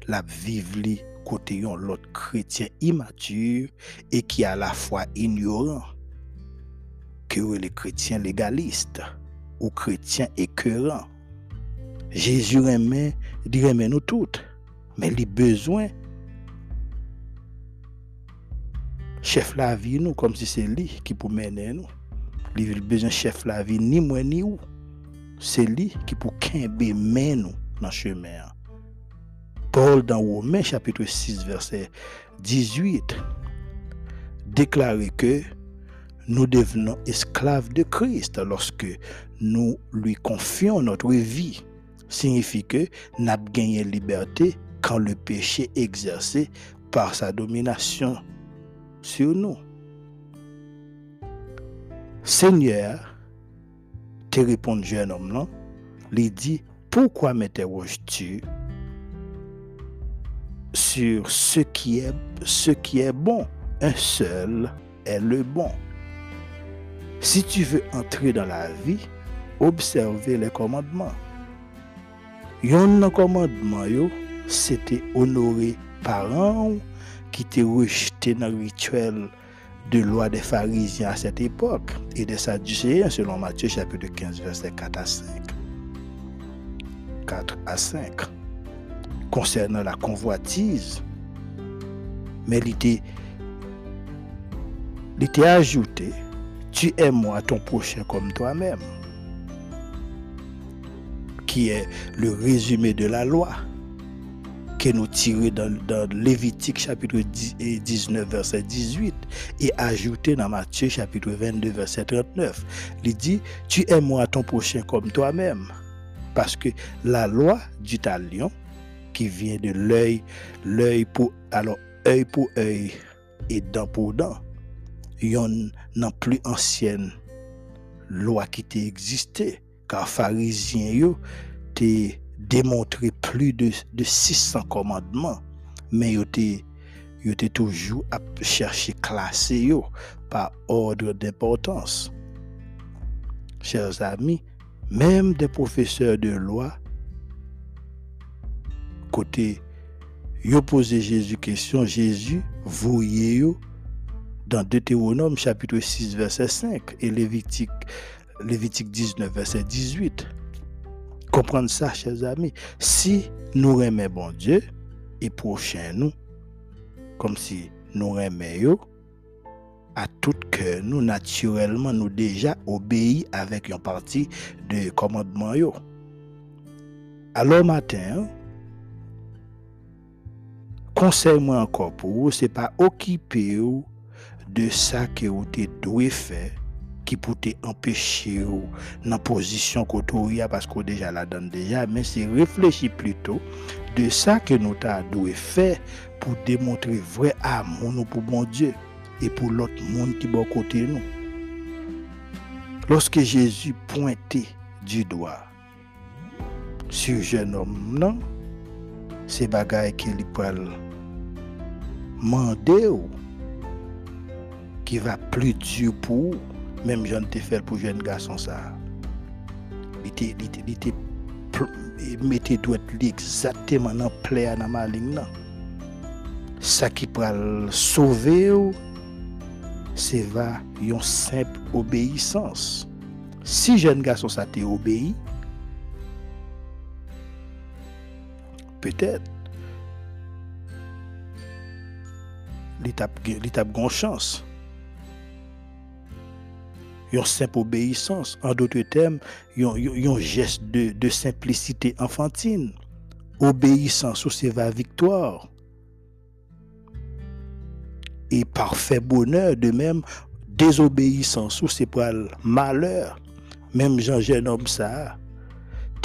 la 0.08 0.22
vive 0.22 0.78
li 0.78 1.00
côté 1.24 1.60
l'autre 1.60 2.10
chrétien 2.12 2.66
immature 2.80 3.68
et 4.10 4.22
qui 4.22 4.44
à 4.44 4.56
la 4.56 4.72
fois 4.72 5.04
ignorant 5.14 5.84
que 7.28 7.56
les 7.56 7.70
chrétiens 7.70 8.18
légalistes 8.18 9.00
ou 9.60 9.70
chrétiens 9.70 10.28
écœurants. 10.36 11.06
Jésus 12.10 12.58
remet, 12.58 13.16
dit 13.46 13.64
remet 13.64 13.88
nous 13.88 14.00
toutes, 14.00 14.44
mais 14.98 15.08
il 15.08 15.22
a 15.22 15.26
besoin 15.26 15.88
chef 19.22 19.54
la 19.54 19.76
vie 19.76 20.00
nous 20.00 20.14
comme 20.14 20.34
si 20.34 20.46
c'est 20.46 20.66
lui 20.66 21.00
qui 21.04 21.14
pour 21.14 21.30
mener 21.30 21.72
nous. 21.72 21.86
Il 22.56 22.80
besoin 22.82 23.10
chef 23.10 23.44
la 23.44 23.62
vie 23.62 23.78
ni 23.78 24.00
moi 24.00 24.24
ni 24.24 24.42
où 24.42 24.58
c'est 25.40 25.64
lui 25.64 25.94
qui 26.06 26.14
pour 26.14 26.34
men 26.94 27.42
nous 27.42 27.54
dans 27.80 27.90
chemin. 27.90 28.28
Paul 29.72 30.02
dans 30.02 30.20
Romains 30.20 30.62
chapitre 30.62 31.04
6 31.04 31.44
verset 31.44 31.90
18 32.42 33.16
déclare 34.46 34.98
que 35.16 35.42
nous 36.28 36.46
devenons 36.46 36.98
esclaves 37.06 37.72
de 37.72 37.82
Christ 37.82 38.38
lorsque 38.38 38.86
nous 39.40 39.78
lui 39.92 40.14
confions 40.14 40.82
notre 40.82 41.10
vie. 41.10 41.64
Signifie 42.08 42.64
que 42.64 42.86
nous 43.18 43.28
avons 43.28 43.44
gagné 43.52 43.84
liberté 43.84 44.56
quand 44.82 44.98
le 44.98 45.14
péché 45.14 45.70
exercé 45.76 46.50
par 46.90 47.14
sa 47.14 47.32
domination 47.32 48.16
sur 49.02 49.34
nous. 49.34 49.56
Seigneur, 52.22 53.09
te 54.30 54.44
repon 54.46 54.82
jen 54.86 55.12
om 55.14 55.28
nan, 55.32 55.50
li 56.14 56.28
di, 56.30 56.58
poukwa 56.90 57.34
m'interroges-tu 57.34 58.40
sur 60.72 61.30
ce 61.30 61.60
qui, 61.60 61.98
est, 61.98 62.14
ce 62.44 62.70
qui 62.70 63.00
est 63.00 63.12
bon? 63.12 63.46
Un 63.80 63.94
seul 63.94 64.70
est 65.06 65.20
le 65.20 65.42
bon. 65.42 65.70
Si 67.20 67.42
tu 67.42 67.64
veux 67.64 67.82
entrer 67.92 68.32
dans 68.32 68.46
la 68.46 68.68
vie, 68.84 69.08
observer 69.60 70.36
les 70.36 70.50
commandements. 70.50 71.14
Yon 72.60 72.98
nan 73.00 73.08
commandement 73.08 73.86
yo, 73.88 74.10
se 74.44 74.76
te 74.84 74.98
honorer 75.16 75.78
paran 76.04 76.74
ou 76.74 76.80
ki 77.32 77.46
te 77.48 77.62
rejete 77.64 78.34
nan 78.36 78.58
rituel 78.60 79.22
de 79.90 80.00
loi 80.00 80.28
des 80.28 80.38
pharisiens 80.38 81.08
à 81.10 81.16
cette 81.16 81.40
époque 81.40 81.92
et 82.16 82.24
des 82.24 82.36
sadducéens 82.36 83.10
selon 83.10 83.38
Matthieu 83.38 83.68
chapitre 83.68 84.06
15 84.06 84.40
verset 84.42 84.70
4 84.72 84.98
à 84.98 85.06
5. 85.06 85.26
4 87.26 87.58
à 87.66 87.76
5. 87.76 88.12
Concernant 89.30 89.82
la 89.82 89.94
convoitise, 89.94 91.02
mais 92.46 92.58
il 92.58 92.68
était, 95.22 95.44
ajouté, 95.44 96.12
tu 96.72 96.92
aimes 96.96 97.14
moi 97.14 97.40
ton 97.42 97.58
prochain 97.60 98.02
comme 98.08 98.32
toi-même, 98.32 98.80
qui 101.46 101.68
est 101.68 101.86
le 102.16 102.32
résumé 102.32 102.94
de 102.94 103.06
la 103.06 103.24
loi 103.24 103.50
que 104.80 104.88
nous 104.88 105.06
tirons 105.06 105.50
dans, 105.50 106.08
Lévitique 106.10 106.78
chapitre 106.78 107.20
19 107.20 108.26
verset 108.26 108.62
18 108.62 109.14
et 109.60 109.70
ajouté 109.76 110.34
dans 110.34 110.48
Matthieu 110.48 110.88
chapitre 110.88 111.30
22 111.32 111.70
verset 111.70 112.06
39. 112.06 112.64
Il 113.04 113.14
dit, 113.14 113.42
tu 113.68 113.84
aimes 113.88 114.06
moi 114.06 114.26
ton 114.26 114.42
prochain 114.42 114.80
comme 114.80 115.12
toi-même. 115.12 115.66
Parce 116.34 116.56
que 116.56 116.70
la 117.04 117.26
loi 117.26 117.60
du 117.80 117.98
talion 117.98 118.50
qui 119.12 119.28
vient 119.28 119.58
de 119.58 119.70
l'œil, 119.70 120.22
l'œil 120.64 121.04
pour, 121.04 121.30
alors 121.52 121.76
œil 122.08 122.24
pour 122.24 122.48
œil 122.56 122.92
et 123.50 123.60
dent 123.60 123.86
pour 123.86 124.14
dent, 124.14 124.38
yon 125.20 125.70
non 125.94 126.10
plus 126.20 126.40
ancienne 126.44 127.12
loi 128.08 128.46
qui 128.46 128.64
t'a 128.64 128.78
existé. 128.78 129.60
Car 129.88 130.08
pharisiens, 130.08 130.92
yo, 130.92 131.18
démontré 132.48 133.10
plus 133.10 133.52
de, 133.52 133.70
de 133.92 134.04
600 134.04 134.62
commandements. 134.62 135.40
Mais 135.92 136.12
yo 136.12 136.24
t'es 136.24 137.48
toujours 137.48 138.04
à 138.10 138.18
chercher 138.42 138.92
classer 138.94 139.58
yo 139.58 139.84
par 140.30 140.52
ordre 140.68 141.12
d'importance. 141.12 142.12
Chers 143.62 144.00
amis, 144.00 144.42
même 144.90 145.34
des 145.34 145.48
professeurs 145.48 146.16
de 146.16 146.30
loi, 146.30 146.72
côté, 149.12 149.60
yo 150.44 150.62
posé 150.62 151.00
Jésus 151.00 151.36
question, 151.36 151.84
Jésus, 151.84 152.42
voyez 152.64 153.36
yo? 153.36 153.58
Dans 154.46 154.64
Deutéronome 154.64 155.36
chapitre 155.36 155.78
6 155.78 156.16
verset 156.16 156.48
5 156.48 156.96
et 157.00 157.10
Lévitique, 157.10 157.70
Lévitique 158.44 158.90
19 158.90 159.32
verset 159.32 159.62
18. 159.62 160.26
Comprendre 161.30 161.70
ça, 161.70 161.92
chers 161.92 162.24
amis. 162.24 162.52
Si 162.78 163.30
nous 163.54 163.80
aimons 163.82 164.08
bon 164.10 164.32
Dieu 164.32 164.62
et 165.20 165.30
prochain 165.30 165.92
nous, 165.94 166.12
comme 167.18 167.36
si 167.36 167.70
nous 167.94 168.18
aimons 168.18 168.78
à 169.94 170.06
tout 170.20 170.32
cœur, 170.50 170.82
nous 170.82 171.02
naturellement, 171.02 171.92
nous 171.92 172.08
déjà 172.08 172.56
obéis 172.66 173.26
avec 173.32 173.68
une 173.68 173.78
partie 173.78 174.28
de 174.68 174.90
commandement. 174.90 175.54
Yo. 175.54 175.72
Alors 177.34 177.64
matin, 177.64 178.28
conseil-moi 180.94 181.60
encore 181.60 181.92
pour 181.92 182.10
vous, 182.10 182.30
c'est 182.30 182.48
pas 182.48 182.72
occuper 182.78 183.58
de 184.48 184.68
ça 184.68 185.06
que 185.06 185.26
vous 185.26 185.46
devez 185.82 186.10
faire 186.10 186.59
qui 187.10 187.16
peut 187.16 187.34
empêcher 187.64 188.38
dans 188.38 188.62
la 189.04 189.18
position 189.18 189.84
que 189.84 189.96
vous 190.12 190.30
parce 190.48 190.64
que 190.64 190.80
déjà 190.80 191.10
la 191.10 191.26
donne 191.26 191.50
déjà, 191.50 191.84
mais 191.88 192.04
c'est 192.04 192.24
réfléchir 192.24 192.92
plutôt 192.92 193.40
de 193.96 194.08
ça 194.08 194.38
que 194.38 194.54
nous 194.54 194.76
devons 194.76 195.26
faire 195.34 195.76
pour 196.20 196.36
démontrer 196.46 197.00
vrai 197.16 197.34
amour 197.42 198.06
pour 198.06 198.22
bon 198.22 198.44
Dieu 198.44 198.72
et 199.20 199.28
pour 199.28 199.50
l'autre 199.50 199.82
monde 199.90 200.16
qui 200.20 200.28
est 200.28 200.54
côté 200.54 200.82
nous. 200.82 201.00
Lorsque 202.88 203.18
Jésus 203.18 203.74
pointait 203.88 204.46
du 204.86 205.04
doigt 205.04 205.40
sur 206.90 207.20
jeune 207.20 207.56
homme, 207.56 207.96
non, 207.98 208.20
c'est 209.26 209.48
bagaille 209.48 209.94
qu'il 209.94 210.24
peut 210.26 210.54
demander 212.20 212.88
qui 214.84 214.98
va 214.98 215.16
plus 215.16 215.54
dur 215.54 215.92
pour 216.02 216.36
Mem 216.88 217.04
jan 217.04 217.26
te 217.28 217.42
fel 217.44 217.62
pou 217.66 217.80
jen 217.80 218.00
gason 218.04 218.38
sa. 218.40 218.56
Li 220.00 220.12
te, 220.16 220.30
li 220.40 220.48
te, 220.48 220.64
li 220.64 220.76
te, 220.80 220.92
mette 222.24 222.56
dwet 222.64 222.94
li 222.96 223.10
ekzateman 223.12 224.00
nan 224.00 224.12
ple 224.24 224.46
anan 224.48 224.72
maling 224.72 225.10
nan. 225.18 225.28
Sa 226.60 226.88
ki 226.92 227.08
pral 227.16 227.68
sove 227.74 228.38
ou, 228.54 228.70
se 229.98 230.22
va 230.32 230.60
yon 230.80 231.04
semp 231.04 231.76
obeysans. 231.76 232.86
Si 233.44 233.76
jen 233.80 234.04
gason 234.04 234.32
sa 234.32 234.46
te 234.48 234.64
obeyi, 234.64 235.12
petèd, 238.84 239.24
li 242.84 242.92
tap 242.96 243.74
gon 243.76 243.92
chans. 243.92 244.38
Une 247.12 247.24
simple 247.24 247.58
obéissance. 247.58 248.38
En 248.42 248.54
d'autres 248.54 248.82
termes, 248.82 249.18
un 249.58 250.18
geste 250.18 250.62
de, 250.70 250.92
de, 250.92 251.08
simplicité 251.08 251.94
enfantine. 251.98 252.72
Obéissance, 253.40 254.28
c'est 254.28 254.54
la 254.54 254.70
victoire. 254.70 255.48
Et 258.30 258.44
parfait 258.44 259.00
bonheur, 259.00 259.56
de 259.56 259.70
même, 259.70 260.02
désobéissance, 260.48 261.64
c'est 261.66 261.86
pour 261.86 262.02
malheur. 262.44 263.18
Même 263.74 263.98
Jean, 264.00 264.20
jeune 264.20 264.46
homme, 264.46 264.66
ça, 264.66 265.16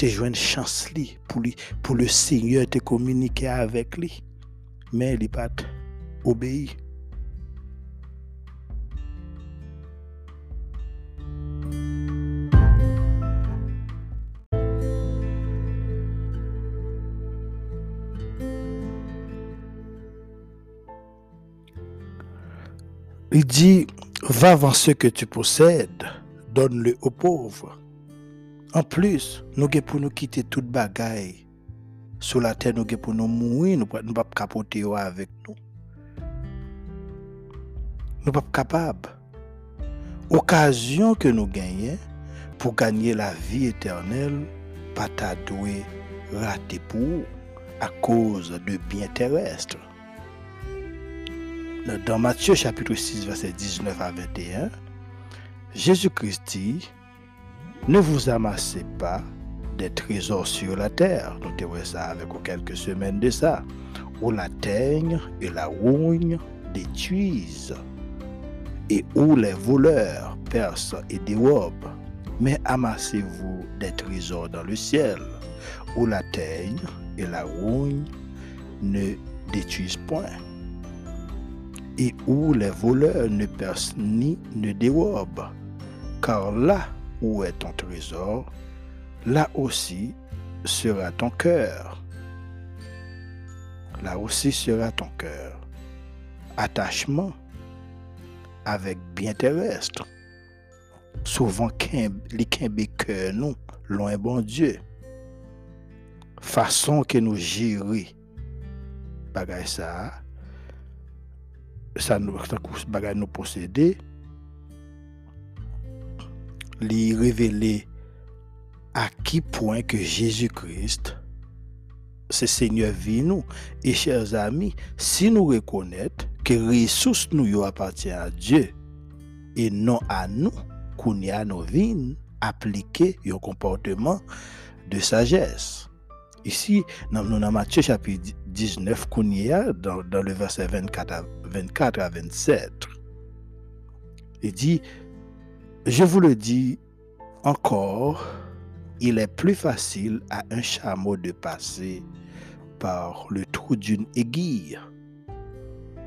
as 0.01 0.05
une 0.05 0.35
chance 0.35 0.89
pour, 1.27 1.41
pour 1.81 1.95
le 1.95 2.07
Seigneur 2.07 2.67
te 2.67 2.79
communiquer 2.79 3.47
avec 3.47 3.97
lui. 3.97 4.23
Mais 4.93 5.13
il 5.13 5.19
n'est 5.19 5.27
pas 5.27 5.49
obéi. 6.23 6.75
Il 23.35 23.45
dit, 23.45 23.85
va 24.29 24.55
voir 24.55 24.77
ce 24.77 24.91
que 24.91 25.09
tu 25.09 25.25
possèdes, 25.25 26.05
donne-le 26.53 26.95
aux 27.01 27.09
pauvres. 27.09 27.77
En 28.73 28.81
plus, 28.81 29.43
nous 29.57 29.65
avons 29.65 29.81
pour 29.81 29.99
nous 29.99 30.09
quitter 30.09 30.41
toute 30.43 30.67
bagaille. 30.67 31.45
Sur 32.21 32.39
la 32.39 32.55
terre, 32.55 32.71
nous 32.77 32.85
avons 32.89 32.97
pour 32.97 33.13
nous 33.13 33.27
mourir, 33.27 33.77
nous 33.77 33.83
ne 33.83 33.89
pouvons 33.89 34.13
pas 34.13 34.23
capoter 34.33 34.85
avec 34.95 35.27
nous. 35.45 35.55
Nous 36.17 36.23
ne 38.19 38.23
sommes 38.23 38.33
pas 38.35 38.45
capables. 38.53 39.09
Occasion 40.29 41.13
que 41.13 41.27
nous 41.27 41.47
gagnons 41.47 41.97
pour 42.57 42.73
gagner 42.73 43.13
la 43.13 43.33
vie 43.33 43.65
éternelle, 43.65 44.45
pas 44.95 45.09
ta 45.09 45.35
rater 46.31 46.79
pour 46.87 47.25
à 47.81 47.89
cause 48.01 48.51
de 48.65 48.77
biens 48.89 49.09
terrestres 49.13 49.77
dans 51.85 52.17
Matthieu 52.17 52.55
chapitre 52.55 52.95
6, 52.95 53.27
verset 53.27 53.51
19 53.51 54.01
à 54.01 54.11
21, 54.11 54.69
Jésus-Christ 55.75 56.41
dit, 56.47 56.89
ne 57.87 57.99
vous 57.99 58.29
amassez 58.29 58.83
pas 58.97 59.21
des 59.77 59.91
trésors 59.91 60.47
sur 60.47 60.75
la 60.75 60.89
terre. 60.89 61.37
Avons 61.43 61.83
ça 61.83 62.05
avec 62.05 62.27
quelques 62.43 62.75
semaines 62.75 63.19
de 63.19 63.29
ça. 63.29 63.63
Où 64.21 64.31
la 64.31 64.49
teigne 64.61 65.19
et 65.41 65.49
la 65.49 65.67
rougne 65.67 66.39
détruisent 66.73 67.75
et 68.89 69.05
où 69.13 69.35
les 69.35 69.53
voleurs 69.53 70.37
percent 70.49 71.01
et 71.09 71.19
dérobent. 71.19 71.91
Mais 72.39 72.59
amassez-vous 72.65 73.65
des 73.79 73.91
trésors 73.91 74.49
dans 74.49 74.63
le 74.63 74.75
ciel, 74.75 75.19
où 75.95 76.05
la 76.05 76.23
teigne 76.31 76.79
et 77.17 77.25
la 77.25 77.43
rougne 77.43 78.03
ne 78.81 79.13
détruisent 79.51 79.97
point 80.07 80.25
et 81.97 82.13
où 82.27 82.53
les 82.53 82.69
voleurs 82.69 83.29
ne 83.29 83.45
percent 83.45 83.95
ni 83.97 84.37
ne 84.55 84.71
dérobent. 84.73 85.51
Car 86.21 86.51
là 86.51 86.87
où 87.21 87.43
est 87.43 87.57
ton 87.59 87.71
trésor, 87.73 88.51
là 89.25 89.49
aussi 89.53 90.13
sera 90.65 91.11
ton 91.11 91.29
cœur. 91.29 92.01
Là 94.03 94.17
aussi 94.17 94.51
sera 94.51 94.91
ton 94.91 95.09
cœur. 95.17 95.59
Attachement 96.57 97.31
avec 98.65 98.97
bien 99.15 99.33
terrestre. 99.33 100.05
Souvent, 101.23 101.69
les 102.31 102.45
cœur 102.45 103.33
nous, 103.33 103.55
loin 103.87 104.17
bon 104.17 104.41
Dieu. 104.41 104.79
Façon 106.41 107.03
que 107.03 107.17
nous 107.17 107.35
gérer. 107.35 108.15
Bagay 109.33 109.65
ça 111.95 112.19
nous, 112.19 112.37
ça 112.45 112.57
nous 113.13 113.27
posséder, 113.27 113.97
lui 116.81 117.13
révéler 117.15 117.87
à 118.93 119.09
qui 119.23 119.41
point 119.41 119.81
que 119.81 119.97
Jésus-Christ, 119.97 121.17
c'est 122.29 122.47
Seigneur 122.47 122.91
vit 122.91 123.21
nous. 123.21 123.43
Et 123.83 123.93
chers 123.93 124.33
amis, 124.33 124.75
si 124.97 125.29
nous 125.29 125.45
reconnaissons 125.45 126.09
que 126.43 126.53
les 126.53 126.83
ressources 126.83 127.29
nous 127.31 127.63
appartiennent 127.63 128.19
à 128.19 128.29
Dieu 128.29 128.69
et 129.55 129.69
non 129.69 129.99
à 130.09 130.27
nous, 130.27 130.51
qu'on 130.97 131.19
y 131.21 131.31
a 131.31 131.43
nos 131.43 131.61
vies, 131.61 132.17
appliquer 132.41 133.17
un 133.25 133.37
comportement 133.37 134.21
de 134.89 134.99
sagesse. 134.99 135.89
Ici, 136.45 136.83
dans, 137.11 137.23
dans 137.23 137.51
Matthieu 137.51 137.81
chapitre 137.81 138.35
19, 138.47 139.07
qu'on 139.09 139.29
y 139.31 139.51
a, 139.51 139.73
dans, 139.73 140.03
dans 140.03 140.21
le 140.21 140.33
verset 140.33 140.67
24 140.67 141.11
à 141.13 141.23
24 141.55 141.99
à 142.01 142.09
27. 142.09 142.69
Il 144.43 144.51
dit, 144.51 144.81
je 145.85 146.03
vous 146.03 146.19
le 146.19 146.35
dis 146.35 146.77
encore, 147.45 148.27
il 148.99 149.19
est 149.19 149.33
plus 149.33 149.55
facile 149.55 150.19
à 150.29 150.43
un 150.51 150.61
chameau 150.61 151.15
de 151.15 151.31
passer 151.31 152.03
par 152.77 153.27
le 153.29 153.45
trou 153.45 153.77
d'une 153.77 154.05
aiguille 154.17 154.77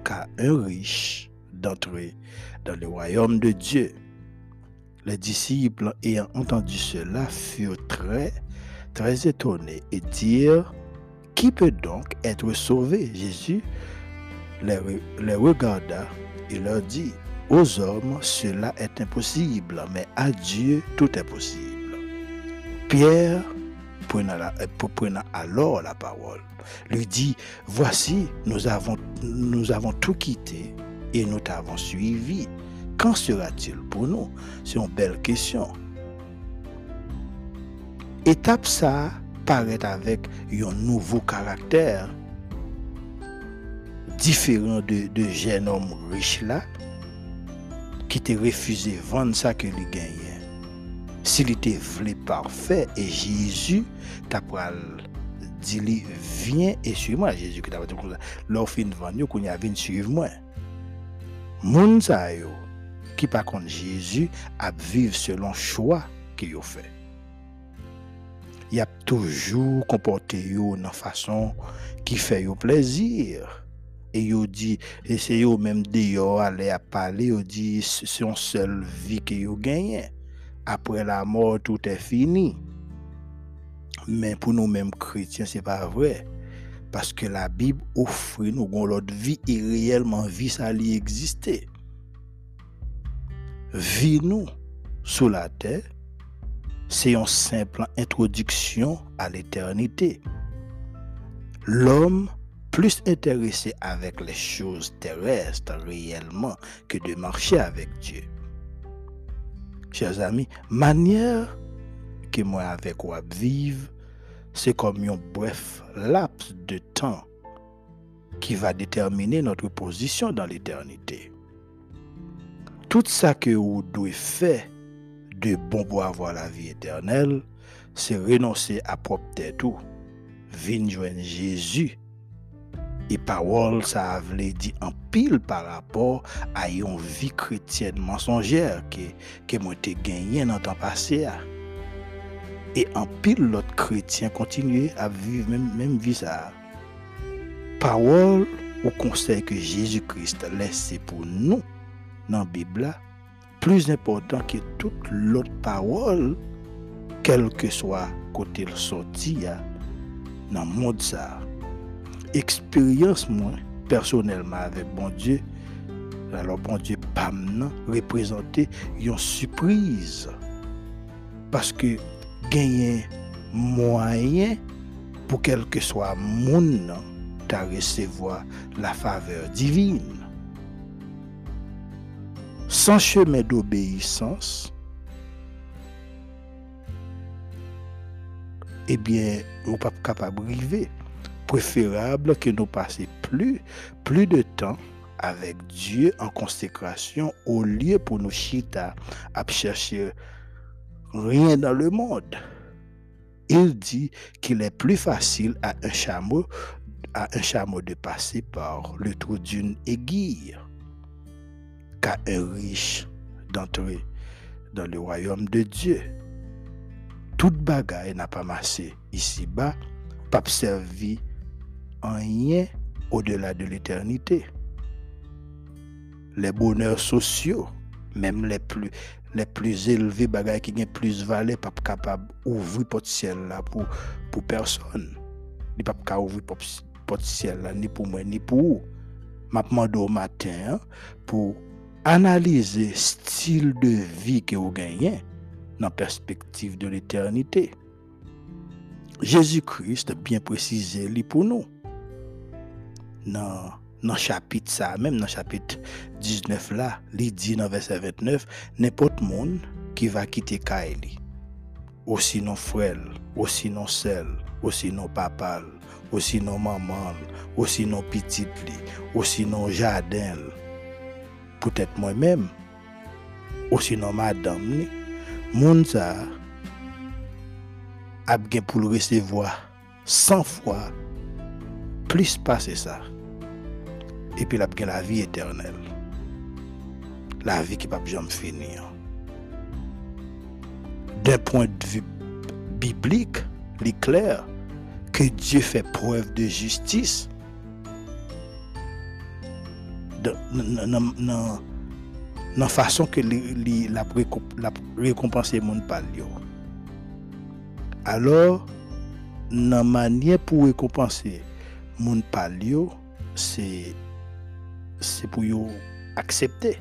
qu'à 0.05 0.26
un 0.38 0.64
riche 0.64 1.30
d'entrer 1.55 2.14
dans 2.66 2.78
le 2.78 2.86
royaume 2.86 3.40
de 3.40 3.53
Dieu. 3.53 3.94
Les 5.07 5.16
disciples 5.16 5.94
ayant 6.03 6.28
entendu 6.34 6.76
cela 6.76 7.24
furent 7.24 7.86
très, 7.86 8.34
très 8.92 9.26
étonnés 9.26 9.82
et 9.92 10.01
dirent, 10.01 10.74
Qui 11.34 11.53
peut 11.53 11.70
donc 11.70 12.12
être 12.22 12.53
sauvé 12.53 13.11
Jésus? 13.14 13.62
Les, 14.62 15.34
regarda 15.34 16.06
et 16.50 16.59
leur 16.59 16.82
dit, 16.82 17.12
Aux 17.50 17.80
hommes, 17.80 18.18
cela 18.20 18.74
est 18.76 19.00
impossible, 19.00 19.84
mais 19.92 20.06
à 20.16 20.30
Dieu, 20.30 20.82
tout 20.96 21.18
est 21.18 21.24
possible. 21.24 21.96
Pierre, 22.88 23.42
prenant, 24.09 24.38
prenant 24.94 25.22
alors 25.32 25.82
la 25.82 25.94
parole, 25.94 26.40
lui 26.90 27.06
dit, 27.06 27.36
Voici, 27.66 28.28
nous 28.46 28.66
avons, 28.66 28.96
tout 30.00 30.14
quitté 30.14 30.74
et 31.14 31.24
nous 31.24 31.40
t'avons 31.40 31.76
suivi. 31.76 32.48
Qu'en 32.98 33.14
sera-t-il 33.14 33.76
pour 33.76 34.09
nous? 34.09 34.30
C'est 34.64 34.78
une 34.78 34.88
belle 34.88 35.20
question. 35.22 35.68
Étape 38.26 38.66
ça 38.66 39.12
paraît 39.46 39.82
avec 39.84 40.26
un 40.52 40.72
nouveau 40.72 41.20
caractère 41.20 42.11
différent 44.18 44.80
de, 44.80 45.06
de 45.06 45.28
jeune 45.28 45.68
homme 45.68 45.94
riche 46.10 46.42
là 46.42 46.62
qui 48.08 48.20
t'a 48.20 48.34
refusé 48.34 48.98
vendre 49.02 49.34
ça 49.34 49.54
que 49.54 49.66
lui 49.66 49.86
gagnait. 49.90 50.40
S'il 51.22 51.50
était 51.50 51.78
vrai 51.78 52.14
parfait 52.14 52.88
et 52.96 53.04
Jésus 53.04 53.84
t'a 54.28 54.40
dit 55.60 55.80
lui 55.80 56.04
viens 56.44 56.74
et 56.84 56.94
suis-moi 56.94 57.32
Jésus 57.32 57.62
qui 57.62 57.70
t'a 57.70 57.84
dit 57.86 57.94
l'offre 58.48 58.74
fin 58.74 58.90
vendre 58.98 59.24
qu'on 59.26 59.42
y 59.42 59.48
avait 59.48 59.74
suivre 59.74 60.10
moi. 60.10 60.28
Moun 61.62 62.00
sa 62.00 62.34
yo 62.34 62.48
qui 63.16 63.26
par 63.26 63.44
contre 63.44 63.68
Jésus 63.68 64.28
a 64.58 64.72
vivre 64.72 65.14
selon 65.14 65.52
choix 65.52 66.02
qu'il 66.36 66.56
a 66.56 66.62
fait. 66.62 66.90
Il 68.70 68.80
a 68.80 68.86
toujours 69.04 69.86
comporté 69.86 70.40
yo 70.40 70.76
dans 70.76 70.92
façon 70.92 71.54
qui 72.04 72.16
fait 72.16 72.42
yo 72.42 72.54
plaisir. 72.54 73.67
Et 74.14 74.22
yo 74.22 74.46
dit, 74.46 74.78
et 75.04 75.18
c'est 75.18 75.38
yo 75.38 75.59
même 75.59 75.82
de 75.82 76.40
aller 76.40 76.70
à 76.70 76.78
parler, 76.78 77.26
yo 77.26 77.42
dit, 77.42 77.82
c'est 77.82 78.24
une 78.24 78.36
seule 78.36 78.84
vie 78.84 79.20
que 79.20 79.34
yo 79.34 79.56
gagne. 79.56 80.11
Après 80.66 81.04
la 81.04 81.24
mort, 81.24 81.59
tout 81.62 81.78
est 81.88 81.96
fini. 81.96 82.56
Mais 84.06 84.36
pour 84.36 84.54
nous-mêmes 84.54 84.90
chrétiens, 84.90 85.44
c'est 85.44 85.62
pas 85.62 85.86
vrai. 85.86 86.26
Parce 86.90 87.12
que 87.12 87.26
la 87.26 87.48
Bible 87.48 87.82
offre 87.94 88.44
nous 88.44 88.86
l'autre 88.86 89.12
vie 89.12 89.40
et 89.46 89.61
réellement 89.61 90.22
vie, 90.22 90.48
ça 90.48 90.72
y 90.72 90.94
exister 90.94 91.68
vie 93.72 94.20
nous 94.22 94.46
sous 95.04 95.28
la 95.28 95.48
terre, 95.48 95.82
c'est 96.88 97.12
une 97.12 97.26
simple 97.26 97.86
introduction 97.96 98.98
à 99.18 99.28
l'éternité. 99.28 100.20
L'homme 101.66 102.28
plus 102.79 103.03
intéressé 103.09 103.74
avec 103.81 104.20
les 104.20 104.33
choses 104.33 104.95
terrestres 105.01 105.74
réellement 105.85 106.55
que 106.87 106.97
de 106.99 107.16
marcher 107.16 107.59
avec 107.59 107.89
Dieu. 107.99 108.22
Chers 109.91 110.20
amis, 110.20 110.47
manière 110.70 111.59
que 112.31 112.43
moi 112.43 112.62
avec 112.62 112.99
quoi 112.99 113.20
vivre, 113.35 113.89
c'est 114.53 114.76
comme 114.76 115.03
un 115.09 115.18
bref 115.35 115.83
laps 115.97 116.55
de 116.68 116.79
temps 116.79 117.24
qui 118.39 118.55
va 118.55 118.72
déterminer 118.72 119.43
notre 119.43 119.66
position 119.68 120.31
dans 120.31 120.47
l'éternité. 120.47 121.33
Tout 122.89 123.03
ça 123.09 123.35
que 123.35 123.51
vous 123.51 123.83
devez 123.93 124.12
faire 124.12 124.62
de 125.35 125.57
bon 125.57 125.83
pour 125.83 126.05
avoir 126.05 126.33
la 126.33 126.49
vie 126.49 126.68
éternelle, 126.68 127.43
c'est 127.97 128.18
renoncer 128.18 128.81
à 128.85 128.97
propre 128.97 129.35
tête 129.35 129.57
tout. 129.57 129.79
Joindre 130.53 131.20
Jésus. 131.20 131.99
E 133.09 133.16
parol 133.16 133.80
sa 133.88 134.18
avle 134.18 134.50
di 134.61 134.74
an 134.84 134.92
pil 135.09 135.38
par 135.40 135.64
rapport 135.64 136.20
a 136.52 136.66
yon 136.68 136.98
vi 137.00 137.30
kretyen 137.40 137.96
mensongjer 138.04 138.82
ke, 138.92 139.09
ke 139.48 139.61
mwen 139.64 139.80
te 139.80 139.94
genyen 140.04 140.52
nan 140.52 140.61
tan 140.64 140.76
pase 140.82 141.22
a. 141.24 141.38
E 142.76 142.84
an 143.00 143.09
pil 143.24 143.40
lot 143.54 143.72
kretyen 143.80 144.32
kontinye 144.36 144.90
a 145.00 145.09
viv 145.09 145.48
menm 145.48 145.96
vi 146.04 146.12
sa 146.20 146.36
a. 146.36 146.54
Parol 147.80 148.44
ou 148.84 148.92
konsey 149.00 149.40
ke 149.40 149.56
Jejou 149.56 150.04
Krist 150.12 150.44
lese 150.61 151.00
pou 151.09 151.24
nou 151.24 151.64
nan 152.28 152.44
Bibla, 152.52 152.92
plus 153.64 153.88
important 153.88 154.44
ki 154.52 154.61
tout 154.76 155.12
lot 155.32 155.48
parol 155.64 156.34
kelke 157.24 157.72
swa 157.72 158.04
kote 158.36 158.68
l 158.68 158.76
soti 158.76 159.38
ya 159.48 159.56
nan 160.52 160.68
mod 160.76 161.00
sa 161.00 161.24
a. 161.40 161.47
Expérience 162.35 163.29
moi 163.29 163.53
personnellement 163.89 164.57
avec 164.57 164.85
bon 164.95 165.09
Dieu, 165.16 165.41
alors 166.35 166.59
bon 166.59 166.76
Dieu 166.76 166.97
pas 167.14 167.31
représenter 167.89 168.68
une 169.01 169.16
surprise. 169.16 170.29
Parce 171.51 171.72
que 171.72 171.97
gagner 172.51 173.07
moyen 173.53 174.57
pour 175.26 175.41
quel 175.41 175.64
que 175.66 175.81
soit 175.81 176.14
monde 176.14 176.93
à 177.55 177.64
recevoir 177.64 178.45
la 178.79 178.93
faveur 178.93 179.49
divine. 179.51 180.01
Sans 182.68 182.99
chemin 182.99 183.41
d'obéissance, 183.41 184.72
eh 188.89 188.97
bien, 188.97 189.39
nous 189.66 189.72
ne 189.72 189.76
pas 189.79 189.91
capable 190.03 190.47
de 190.47 190.87
Préférable 191.49 192.36
que 192.36 192.51
nous 192.51 192.66
passions 192.66 193.07
plus, 193.22 193.62
plus 194.05 194.26
de 194.26 194.42
temps 194.42 194.76
avec 195.18 195.57
Dieu 195.66 196.12
en 196.18 196.28
consécration 196.28 197.32
au 197.46 197.64
lieu 197.64 197.99
pour 197.99 198.18
nous 198.18 198.30
chita 198.30 198.94
à 199.32 199.44
chercher 199.49 200.12
rien 201.14 201.57
dans 201.57 201.72
le 201.72 201.88
monde. 201.88 202.36
Il 203.49 203.78
dit 203.78 204.11
qu'il 204.42 204.61
est 204.61 204.70
plus 204.70 204.99
facile 204.99 205.55
à 205.62 205.74
un 205.82 205.88
chameau, 205.88 206.46
à 207.14 207.26
un 207.34 207.42
chameau 207.42 207.80
de 207.80 207.94
passer 207.94 208.42
par 208.42 208.94
le 208.99 209.14
trou 209.14 209.38
d'une 209.38 209.74
aiguille 209.86 210.55
qu'à 212.03 212.18
un 212.28 212.53
riche 212.53 213.09
d'entrer 213.55 214.05
dans 214.74 214.86
le 214.86 214.99
royaume 214.99 215.49
de 215.49 215.62
Dieu. 215.62 216.03
Toute 217.38 217.57
bagaille 217.57 218.14
n'a 218.14 218.28
pas 218.28 218.42
marché 218.42 218.94
ici-bas, 219.12 219.74
pas 220.30 220.42
servi 220.46 221.18
en 222.03 222.16
rien 222.16 222.66
au-delà 223.11 223.55
de 223.55 223.64
l'éternité. 223.64 224.44
Les 226.36 226.53
bonheurs 226.53 227.01
sociaux, 227.01 227.68
même 228.14 228.46
les 228.46 228.59
plus, 228.59 228.90
les 229.34 229.46
plus 229.46 229.88
élevés, 229.88 230.26
bagailles 230.26 230.61
qui 230.61 230.72
ont 230.76 230.86
plus 230.86 231.24
valeur, 231.24 231.59
pas 231.59 231.72
capable 231.84 232.28
d'ouvrir 232.44 232.86
porte 232.86 233.07
ciel 233.07 233.38
là 233.49 233.62
pour, 233.62 233.84
pour 234.30 234.42
personne. 234.44 235.16
Il 235.76 235.84
pas 235.84 235.94
capable 235.94 236.26
ouvrir 236.26 236.42
porte 237.07 237.22
ciel 237.22 237.61
là 237.62 237.72
ni 237.74 237.88
pour 237.88 238.07
moi 238.07 238.22
ni 238.22 238.38
pour 238.38 238.61
vous. 238.61 238.82
M'a 239.51 239.62
demandé 239.62 239.99
au 239.99 240.09
matin 240.09 240.51
hein, 240.68 240.80
pour 241.24 241.57
analyser 242.05 242.92
style 242.94 243.74
de 243.80 243.88
vie 243.88 244.42
que 244.42 244.57
vous 244.57 244.70
gagnez 244.70 245.22
dans 245.78 245.86
la 245.86 245.90
perspective 245.90 246.76
de 246.76 246.88
l'éternité. 246.88 247.70
Jésus-Christ 249.20 250.12
bien 250.14 250.38
précisé 250.38 251.09
pour 251.22 251.44
nous. 251.44 251.64
Dans 253.26 253.72
le 254.02 254.14
chapitre 254.16 254.70
ça, 254.70 254.96
même 254.98 255.16
dans 255.16 255.24
le 255.24 255.30
chapitre 255.30 255.76
19 256.20 256.72
là, 256.72 257.00
il 257.18 257.34
dit 257.34 257.56
dans 257.56 257.68
verset 257.68 257.98
29, 257.98 258.46
n'importe 258.78 259.20
monde 259.20 259.60
qui 259.94 260.08
va 260.08 260.26
quitter 260.26 260.58
Kaeli, 260.58 261.18
aussi 262.06 262.40
non 262.40 262.56
frère, 262.56 262.96
aussi 263.36 263.68
non 263.68 263.86
sel, 263.86 264.26
aussi 264.62 264.92
non 264.92 265.08
papa, 265.08 265.62
aussi 266.12 266.40
non 266.40 266.58
maman, 266.58 267.14
aussi 267.56 267.84
non 267.86 268.02
petite, 268.02 268.48
aussi 269.14 269.44
non 269.44 269.68
jardin, 269.68 270.36
peut-être 271.60 271.98
moi-même, 271.98 272.48
ou 273.70 273.80
sinon 273.80 274.12
madame, 274.12 274.62
ni, 274.64 274.88
moun 275.52 275.84
sa, 275.84 276.14
ap 278.26 278.40
gen 278.52 278.62
pour 278.62 278.80
le 278.80 278.88
recevoir 278.88 279.60
100 280.04 280.44
fois 280.44 280.92
plus 282.09 282.36
passer 282.38 282.74
ça. 282.74 283.00
Et 284.38 284.46
puis, 284.46 284.59
la 284.59 284.68
la 284.86 285.02
vie 285.02 285.20
éternelle. 285.20 285.74
La 287.44 287.62
vie 287.62 287.76
qui 287.76 287.88
ne 287.88 287.96
peut 287.96 288.06
jamais 288.06 288.30
finir. 288.30 288.82
D'un 291.24 291.38
point 291.38 291.66
de 291.66 291.86
vue 291.86 292.04
biblique, 292.80 293.38
il 293.80 293.88
est 293.88 294.00
clair 294.00 294.44
que 295.12 295.24
Dieu 295.24 295.61
fait 295.61 295.82
preuve 295.92 296.32
de 296.34 296.44
justice 296.44 297.28
nan 302.59 302.68
fason 302.72 303.09
ke 303.11 303.22
li 303.22 303.86
la 303.92 304.04
rekompanse 304.98 305.61
moun 305.62 305.80
pal 305.88 306.06
yo. 306.16 306.26
Alors, 308.09 308.64
nan 309.50 309.86
manye 309.86 310.38
pou 310.38 310.66
rekompanse 310.68 311.38
moun 311.99 312.22
pal 312.32 312.57
yo, 312.62 312.88
se, 313.38 313.94
se 315.03 315.28
pou 315.30 315.46
yo 315.46 315.64
aksepte, 316.18 316.74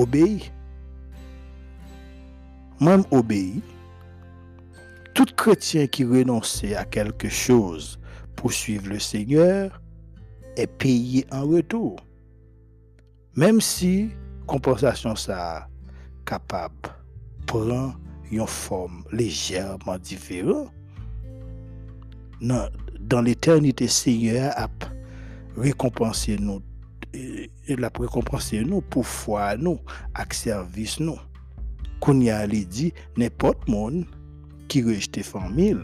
obeyi. 0.00 0.50
Mwen 2.80 3.04
obeyi, 3.14 3.60
tout 5.14 5.28
chrétien 5.36 5.86
qui 5.86 6.04
renonçait 6.04 6.74
à 6.74 6.84
quelque 6.84 7.28
chose 7.28 7.98
pour 8.36 8.52
suivre 8.52 8.88
le 8.88 8.98
Seigneur 8.98 9.80
est 10.56 10.66
payé 10.66 11.26
en 11.30 11.46
retour. 11.46 11.96
Même 13.36 13.60
si 13.60 14.10
compensation 14.46 15.14
ça 15.14 15.68
capable 16.24 16.74
prend 17.46 17.92
une 18.30 18.46
forme 18.46 19.04
légèrement 19.12 19.98
différente, 19.98 20.72
dans 22.40 22.70
l'éternité, 23.18 23.88
Seigneur 23.88 24.52
a 24.56 24.68
récompensé 25.56 26.36
nous, 26.38 26.62
il 27.12 27.84
a 27.84 27.90
récompensé 27.98 28.60
nous 28.60 28.80
pour 28.80 29.06
foi 29.06 29.56
nous, 29.56 29.80
avec 30.14 30.34
service 30.34 31.00
nous. 31.00 31.18
Qu'on 32.00 32.20
y 32.20 32.30
a 32.30 32.46
dit, 32.46 32.94
n'importe 33.16 33.68
monde 33.68 34.06
qui 34.68 34.82
rejte 34.82 35.22
famille, 35.22 35.76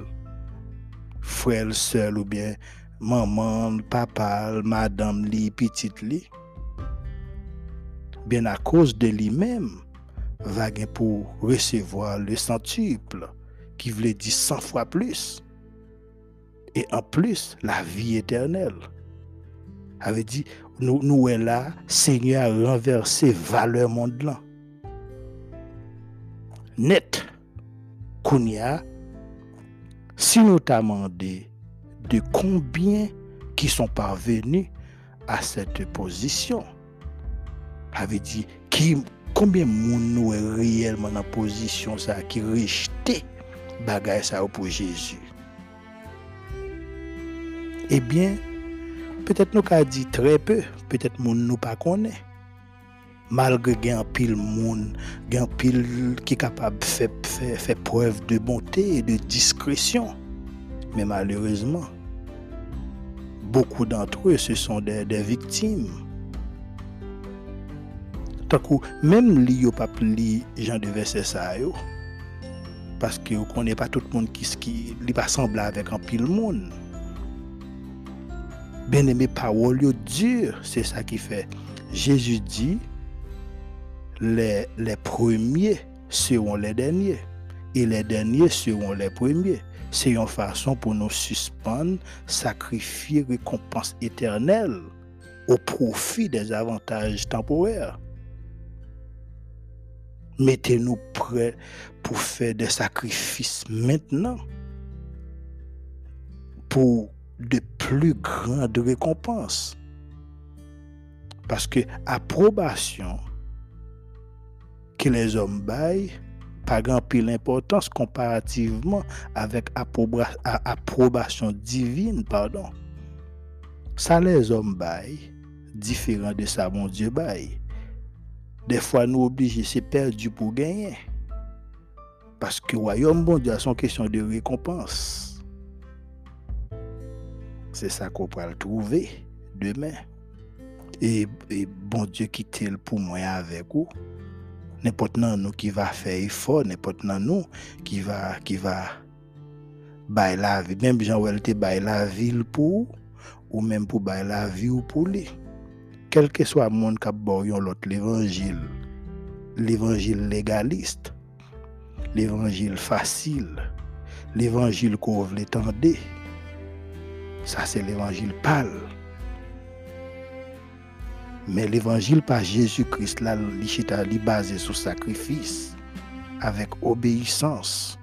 frère, 1.20 1.74
seul 1.74 2.18
ou 2.18 2.24
bien 2.24 2.54
maman, 3.00 3.78
papa, 3.90 4.62
madame 4.64 5.24
li, 5.24 5.50
petite 5.50 6.00
li, 6.02 6.28
bien 8.26 8.46
à 8.46 8.56
cause 8.56 8.96
de 8.96 9.08
lui-même, 9.08 9.70
va 10.40 10.70
pour 10.94 11.34
recevoir 11.40 12.18
le 12.18 12.36
centuple, 12.36 13.28
qui 13.78 13.90
voulait 13.90 14.14
dire 14.14 14.32
100 14.32 14.60
fois 14.60 14.86
plus. 14.86 15.42
Et 16.76 16.86
en 16.92 17.00
plus, 17.02 17.56
la 17.62 17.82
vie 17.82 18.18
éternelle. 18.18 18.74
Avait 19.98 20.24
dit, 20.24 20.44
nous, 20.78 21.00
nous 21.02 21.26
là, 21.26 21.72
Seigneur 21.86 22.42
a 22.42 22.70
renversé 22.70 23.32
valeur 23.32 23.88
monde 23.88 24.22
là. 24.22 24.38
Net. 26.76 27.26
Kounia, 28.22 28.82
si 30.16 30.40
nous 30.40 30.58
t'a 30.58 30.82
demandé 30.82 31.48
de 32.10 32.20
combien 32.32 33.08
qui 33.54 33.68
sont 33.68 33.86
parvenus 33.86 34.66
à 35.28 35.40
cette 35.40 35.86
position, 35.92 36.64
avait 37.92 38.18
dit 38.18 38.46
qui, 38.68 38.96
combien 39.32 39.64
de 39.64 39.70
nous 39.70 40.34
est 40.34 40.54
réellement 40.56 41.08
dans 41.08 41.22
position 41.22 41.96
ça 41.96 42.20
qui 42.22 42.42
rejeté 42.42 43.22
bagay 43.86 44.22
ça 44.22 44.44
pour 44.46 44.66
Jésus. 44.66 45.20
Eh 47.88 48.00
bien, 48.00 48.34
peut-être 49.26 49.54
nous 49.54 49.62
avons 49.70 49.88
dit 49.88 50.06
très 50.06 50.38
peu, 50.38 50.60
peut-être 50.88 51.20
nous 51.20 51.36
ne 51.36 51.54
pas 51.54 51.76
malgré 53.30 53.76
gen 53.82 54.04
pile 54.12 54.34
moun, 54.34 54.96
gen 55.30 55.46
pile 55.56 56.16
qui 56.24 56.34
est 56.34 56.36
capable 56.36 56.78
de 56.80 56.84
faire, 56.84 57.76
preuve 57.84 58.24
de 58.26 58.38
bonté 58.38 58.96
et 58.96 59.02
de 59.02 59.16
discrétion. 59.16 60.14
Mais 60.96 61.04
malheureusement, 61.04 61.84
beaucoup 63.52 63.86
d'entre 63.86 64.30
eux, 64.30 64.36
ce 64.36 64.56
sont 64.56 64.80
des, 64.80 65.04
victimes. 65.22 65.88
Tant 68.48 68.58
que 68.58 68.74
même 69.04 69.44
li 69.44 69.64
pas 69.76 69.88
li 70.00 70.44
Jean 70.56 70.78
de 70.78 70.88
verset 70.88 71.22
parce 72.98 73.18
que 73.18 73.34
ne 73.34 73.44
connaît 73.44 73.74
pas 73.74 73.88
tout 73.88 74.00
le 74.00 74.08
monde 74.12 74.32
qui 74.32 74.44
qui 74.56 74.96
li 75.06 75.12
pas 75.12 75.26
avec 75.58 75.92
un 75.92 75.98
pile 75.98 76.26
monde. 76.26 76.72
Bien 78.88 79.04
aimé 79.08 79.26
parole 79.26 79.80
dur, 80.04 80.58
c'est 80.62 80.84
ça 80.84 81.02
qui 81.02 81.18
fait. 81.18 81.48
Jésus 81.92 82.38
dit 82.38 82.78
les, 84.20 84.66
premiers 85.02 85.80
seront 86.08 86.54
les 86.54 86.72
derniers 86.72 87.18
et 87.74 87.84
les 87.84 88.04
derniers 88.04 88.48
seront 88.48 88.92
les 88.92 89.10
premiers. 89.10 89.60
C'est 89.90 90.10
une 90.10 90.26
façon 90.28 90.76
pour 90.76 90.94
nous 90.94 91.10
suspendre, 91.10 91.98
sacrifier 92.26 93.26
récompense 93.28 93.96
éternelle 94.00 94.80
au 95.48 95.56
profit 95.58 96.28
des 96.28 96.52
avantages 96.52 97.28
temporaires. 97.28 97.98
Mettez-nous 100.38 100.98
prêts 101.12 101.56
pour 102.04 102.18
faire 102.18 102.54
des 102.54 102.68
sacrifices 102.68 103.64
maintenant 103.68 104.36
pour 106.68 107.15
de 107.38 107.60
plus 107.78 108.14
grandes 108.14 108.78
récompenses. 108.78 109.76
Parce 111.48 111.66
que 111.66 111.80
approbation, 112.06 113.18
que 114.98 115.08
les 115.08 115.36
hommes 115.36 115.60
baillent 115.60 116.12
pas 116.66 116.82
grand 116.82 117.00
pile 117.00 117.38
comparativement 117.94 119.04
avec 119.34 119.70
approbation 119.74 121.52
divine, 121.52 122.24
pardon. 122.24 122.64
Ça 123.94 124.20
les 124.20 124.50
hommes 124.50 124.74
baillent, 124.74 125.32
différent 125.74 126.32
de 126.32 126.44
ça 126.44 126.68
mon 126.68 126.88
Dieu 126.88 127.08
baille. 127.08 127.60
Des 128.68 128.80
fois 128.80 129.06
nous 129.06 129.24
obligés 129.24 129.62
c'est 129.62 129.80
perdu 129.80 130.28
pour 130.28 130.52
gagner. 130.52 130.98
Parce 132.40 132.60
que 132.60 132.76
royaume 132.76 133.24
bon 133.24 133.38
Dieu 133.38 133.52
a 133.52 133.74
question 133.74 134.06
de 134.06 134.20
récompense. 134.20 135.25
C'est 137.76 137.90
ça 137.90 138.08
qu'on 138.08 138.26
pourra 138.26 138.46
le 138.46 138.54
trouver 138.54 139.06
demain. 139.54 139.92
Et, 141.02 141.26
bon 141.82 142.06
Dieu 142.06 142.24
quitte 142.24 142.74
pour 142.78 142.98
moi 142.98 143.18
avec 143.18 143.66
vous 143.70 143.86
n'importe 144.82 145.18
nous 145.18 145.50
qui 145.50 145.68
va 145.68 145.84
faire 145.84 146.24
effort, 146.24 146.64
n'importe 146.64 147.04
nous 147.04 147.44
qui 147.84 148.00
va 148.00 148.40
qui 148.42 148.56
va 148.56 148.84
bailler 150.08 150.38
la 150.38 150.62
vie, 150.62 150.74
même 150.80 150.98
Jean 151.02 151.20
te 151.36 151.52
bailler 151.52 151.80
la 151.80 152.06
ville 152.06 152.44
pour 152.44 152.86
ou 153.50 153.60
même 153.60 153.86
pour 153.86 154.00
bailler 154.00 154.26
la 154.26 154.48
vie 154.48 154.70
ou 154.70 154.80
pour 154.80 155.06
lui. 155.06 155.28
Quel 156.08 156.32
que 156.32 156.44
soit 156.44 156.70
le 156.70 156.74
monde 156.74 156.98
qui 156.98 157.08
a 157.08 157.12
l'autre 157.12 157.86
l'évangile, 157.86 158.70
l'évangile 159.58 160.28
légaliste, 160.28 161.12
l'évangile 162.14 162.78
facile, 162.78 163.54
l'évangile 164.34 164.96
qu'on 164.96 165.24
veut 165.24 165.36
l'étendre, 165.36 165.74
ça 167.46 167.64
c'est 167.64 167.82
l'évangile 167.82 168.34
pâle. 168.42 168.70
Mais 171.48 171.66
l'évangile 171.68 172.22
par 172.22 172.42
Jésus-Christ, 172.42 173.20
là, 173.20 173.36
est 173.36 174.24
basé 174.24 174.58
sur 174.58 174.76
sacrifice, 174.76 175.76
avec 176.40 176.68
obéissance, 176.82 177.98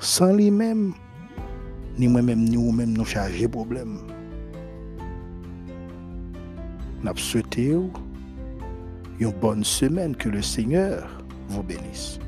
sans 0.00 0.32
lui-même, 0.32 0.92
ni 1.96 2.08
moi-même, 2.08 2.40
ni 2.40 2.56
vous-même, 2.56 2.92
nous 2.92 3.04
charger 3.04 3.46
problème. 3.46 4.00
Nous 7.04 7.16
souhaitons 7.16 7.90
une 9.20 9.30
bonne 9.30 9.62
semaine, 9.62 10.16
que 10.16 10.28
le 10.28 10.42
Seigneur 10.42 11.06
vous 11.48 11.62
bénisse. 11.62 12.18